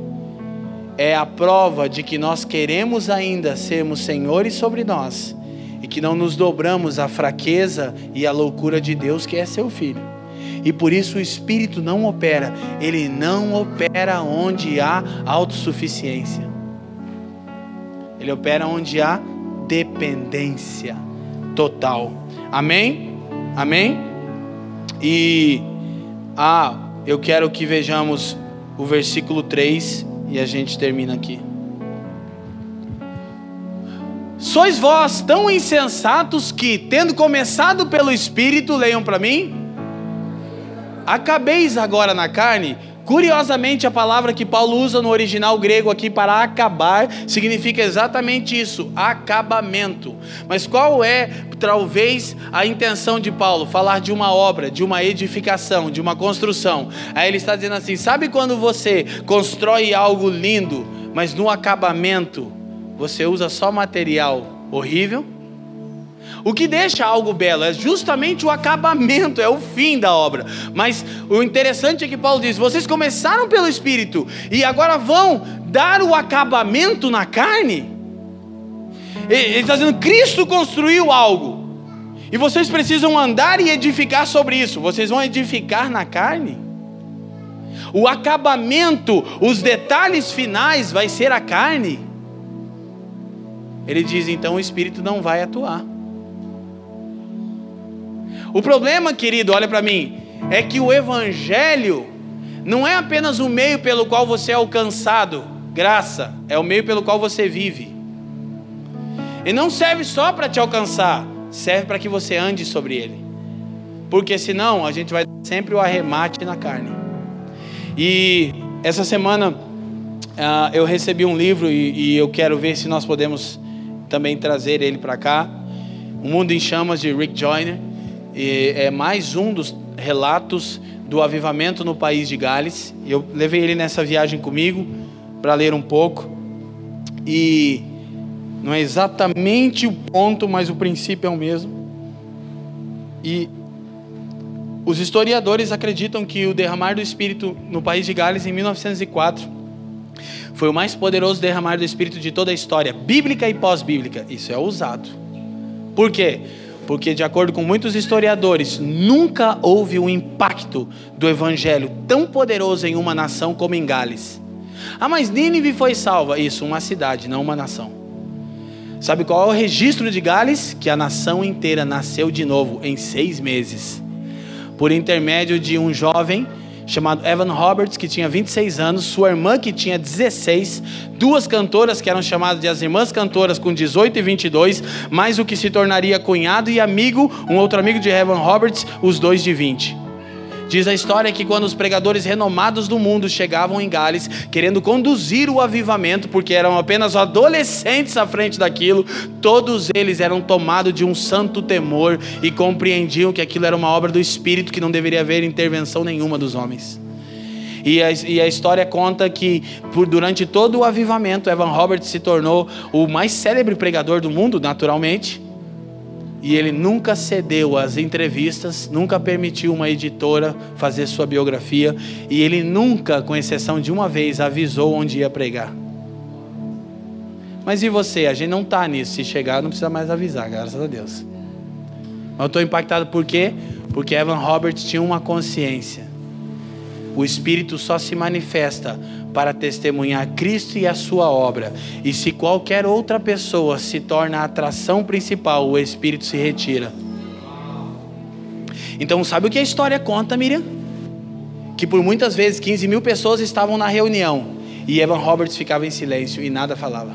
[0.98, 5.34] é a prova de que nós queremos ainda sermos senhores sobre nós
[5.82, 9.68] e que não nos dobramos à fraqueza e à loucura de Deus, que é seu
[9.68, 10.00] filho.
[10.64, 16.48] E por isso o Espírito não opera, ele não opera onde há autossuficiência,
[18.20, 19.20] ele opera onde há
[19.66, 20.96] dependência
[21.56, 22.12] total.
[22.52, 23.18] Amém?
[23.56, 23.98] Amém?
[25.02, 25.60] E
[26.36, 28.36] ah, eu quero que vejamos
[28.78, 31.51] o versículo 3 e a gente termina aqui.
[34.42, 39.54] Sois vós tão insensatos que, tendo começado pelo Espírito, leiam para mim,
[41.06, 42.76] acabeis agora na carne.
[43.04, 48.90] Curiosamente, a palavra que Paulo usa no original grego aqui para acabar significa exatamente isso,
[48.96, 50.16] acabamento.
[50.48, 53.64] Mas qual é, talvez, a intenção de Paulo?
[53.64, 56.88] Falar de uma obra, de uma edificação, de uma construção.
[57.14, 62.60] Aí ele está dizendo assim: sabe quando você constrói algo lindo, mas no acabamento
[63.02, 65.24] você usa só material horrível.
[66.44, 70.46] O que deixa algo belo é justamente o acabamento, é o fim da obra.
[70.72, 76.00] Mas o interessante é que Paulo diz: vocês começaram pelo Espírito e agora vão dar
[76.00, 77.90] o acabamento na carne.
[79.28, 81.60] Ele está dizendo: Cristo construiu algo.
[82.30, 84.80] E vocês precisam andar e edificar sobre isso.
[84.80, 86.56] Vocês vão edificar na carne?
[87.92, 92.11] O acabamento, os detalhes finais vai ser a carne.
[93.86, 95.84] Ele diz então o Espírito não vai atuar.
[98.54, 100.18] O problema, querido, olha para mim,
[100.50, 102.06] é que o Evangelho
[102.64, 107.02] não é apenas o meio pelo qual você é alcançado, graça, é o meio pelo
[107.02, 107.92] qual você vive.
[109.44, 113.24] E não serve só para te alcançar, serve para que você ande sobre ele.
[114.08, 116.90] Porque senão a gente vai sempre o arremate na carne.
[117.96, 118.52] E
[118.84, 123.58] essa semana uh, eu recebi um livro e, e eu quero ver se nós podemos
[124.12, 125.48] também trazer ele para cá.
[126.22, 127.78] O Mundo em Chamas de Rick Joyner.
[128.34, 130.78] E é mais um dos relatos
[131.08, 132.94] do avivamento no país de Gales.
[133.06, 134.86] Eu levei ele nessa viagem comigo
[135.40, 136.30] para ler um pouco.
[137.26, 137.82] E
[138.62, 141.72] não é exatamente o ponto, mas o princípio é o mesmo.
[143.24, 143.48] E
[144.84, 149.48] os historiadores acreditam que o derramar do Espírito no país de Gales em 1904
[150.62, 154.24] foi o mais poderoso derramar do Espírito de toda a história, bíblica e pós-bíblica.
[154.28, 155.08] Isso é ousado.
[155.92, 156.38] Por quê?
[156.86, 162.94] Porque, de acordo com muitos historiadores, nunca houve um impacto do Evangelho tão poderoso em
[162.94, 164.40] uma nação como em Gales.
[165.00, 166.38] Ah, mas Nínive foi salva.
[166.38, 167.90] Isso, uma cidade, não uma nação.
[169.00, 170.76] Sabe qual é o registro de Gales?
[170.78, 174.00] Que a nação inteira nasceu de novo em seis meses,
[174.78, 176.46] por intermédio de um jovem
[176.86, 180.82] chamado Evan Roberts, que tinha 26 anos, sua irmã, que tinha 16,
[181.18, 185.44] duas cantoras que eram chamadas de as irmãs cantoras, com 18 e 22, mais o
[185.44, 189.52] que se tornaria cunhado e amigo, um outro amigo de Evan Roberts, os dois de
[189.54, 190.01] 20.
[190.72, 195.50] Diz a história que quando os pregadores renomados do mundo chegavam em Gales, querendo conduzir
[195.50, 199.04] o avivamento, porque eram apenas adolescentes à frente daquilo,
[199.42, 204.10] todos eles eram tomados de um santo temor e compreendiam que aquilo era uma obra
[204.10, 206.98] do Espírito, que não deveria haver intervenção nenhuma dos homens.
[207.84, 209.62] E a, e a, história conta que
[209.92, 214.58] por, durante todo o avivamento, Evan Roberts se tornou o mais célebre pregador do mundo,
[214.58, 215.41] naturalmente.
[216.42, 221.94] E ele nunca cedeu às entrevistas, nunca permitiu uma editora fazer sua biografia,
[222.28, 225.72] e ele nunca, com exceção de uma vez, avisou onde ia pregar.
[227.64, 228.26] Mas e você?
[228.26, 229.12] A gente não está nisso.
[229.12, 231.24] Se chegar, não precisa mais avisar, graças a Deus.
[232.32, 233.52] Mas eu estou impactado por quê?
[233.92, 236.10] Porque Evan Roberts tinha uma consciência.
[237.14, 238.98] O Espírito só se manifesta
[239.32, 241.72] para testemunhar Cristo e a sua obra.
[242.04, 246.92] E se qualquer outra pessoa se torna a atração principal, o Espírito se retira.
[249.00, 250.62] Então, sabe o que a história conta, Miriam?
[251.76, 255.90] Que por muitas vezes 15 mil pessoas estavam na reunião e Evan Roberts ficava em
[255.90, 257.12] silêncio e nada falava.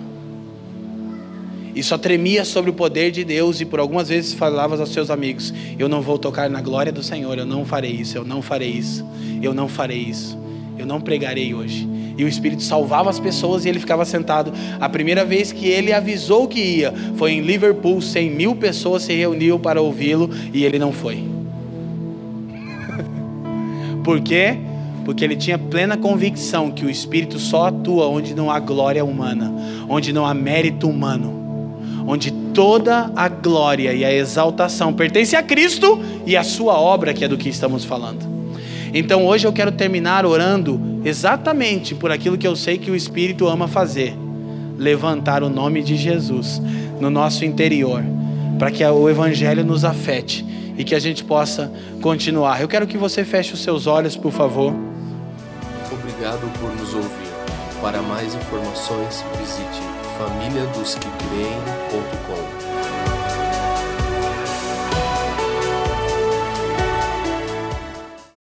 [1.76, 5.12] E só tremia sobre o poder de Deus e por algumas vezes falava aos seus
[5.12, 8.42] amigos: Eu não vou tocar na glória do Senhor, eu não farei isso, eu não
[8.42, 9.06] farei isso,
[9.44, 10.38] eu não farei isso,
[10.78, 14.52] eu não pregarei hoje E o Espírito salvava as pessoas e ele ficava sentado.
[14.80, 19.14] A primeira vez que ele avisou que ia foi em Liverpool, 100 mil pessoas se
[19.14, 21.24] reuniam para ouvi-lo e ele não foi.
[24.04, 24.58] Por quê?
[25.06, 29.54] Porque ele tinha plena convicção que o Espírito só atua onde não há glória humana,
[29.88, 31.38] onde não há mérito humano
[32.08, 37.26] onde toda a glória e a exaltação pertence a Cristo e a sua obra, que
[37.26, 38.26] é do que estamos falando.
[38.94, 43.48] Então hoje eu quero terminar orando exatamente por aquilo que eu sei que o Espírito
[43.48, 44.14] ama fazer:
[44.78, 46.62] levantar o nome de Jesus
[47.00, 48.04] no nosso interior,
[48.60, 50.46] para que o Evangelho nos afete
[50.78, 51.72] e que a gente possa
[52.02, 52.62] continuar.
[52.62, 54.74] Eu quero que você feche os seus olhos, por favor.
[55.92, 57.28] Obrigado por nos ouvir.
[57.82, 59.82] Para mais informações, visite
[60.18, 62.07] famíliadosquecreem.com.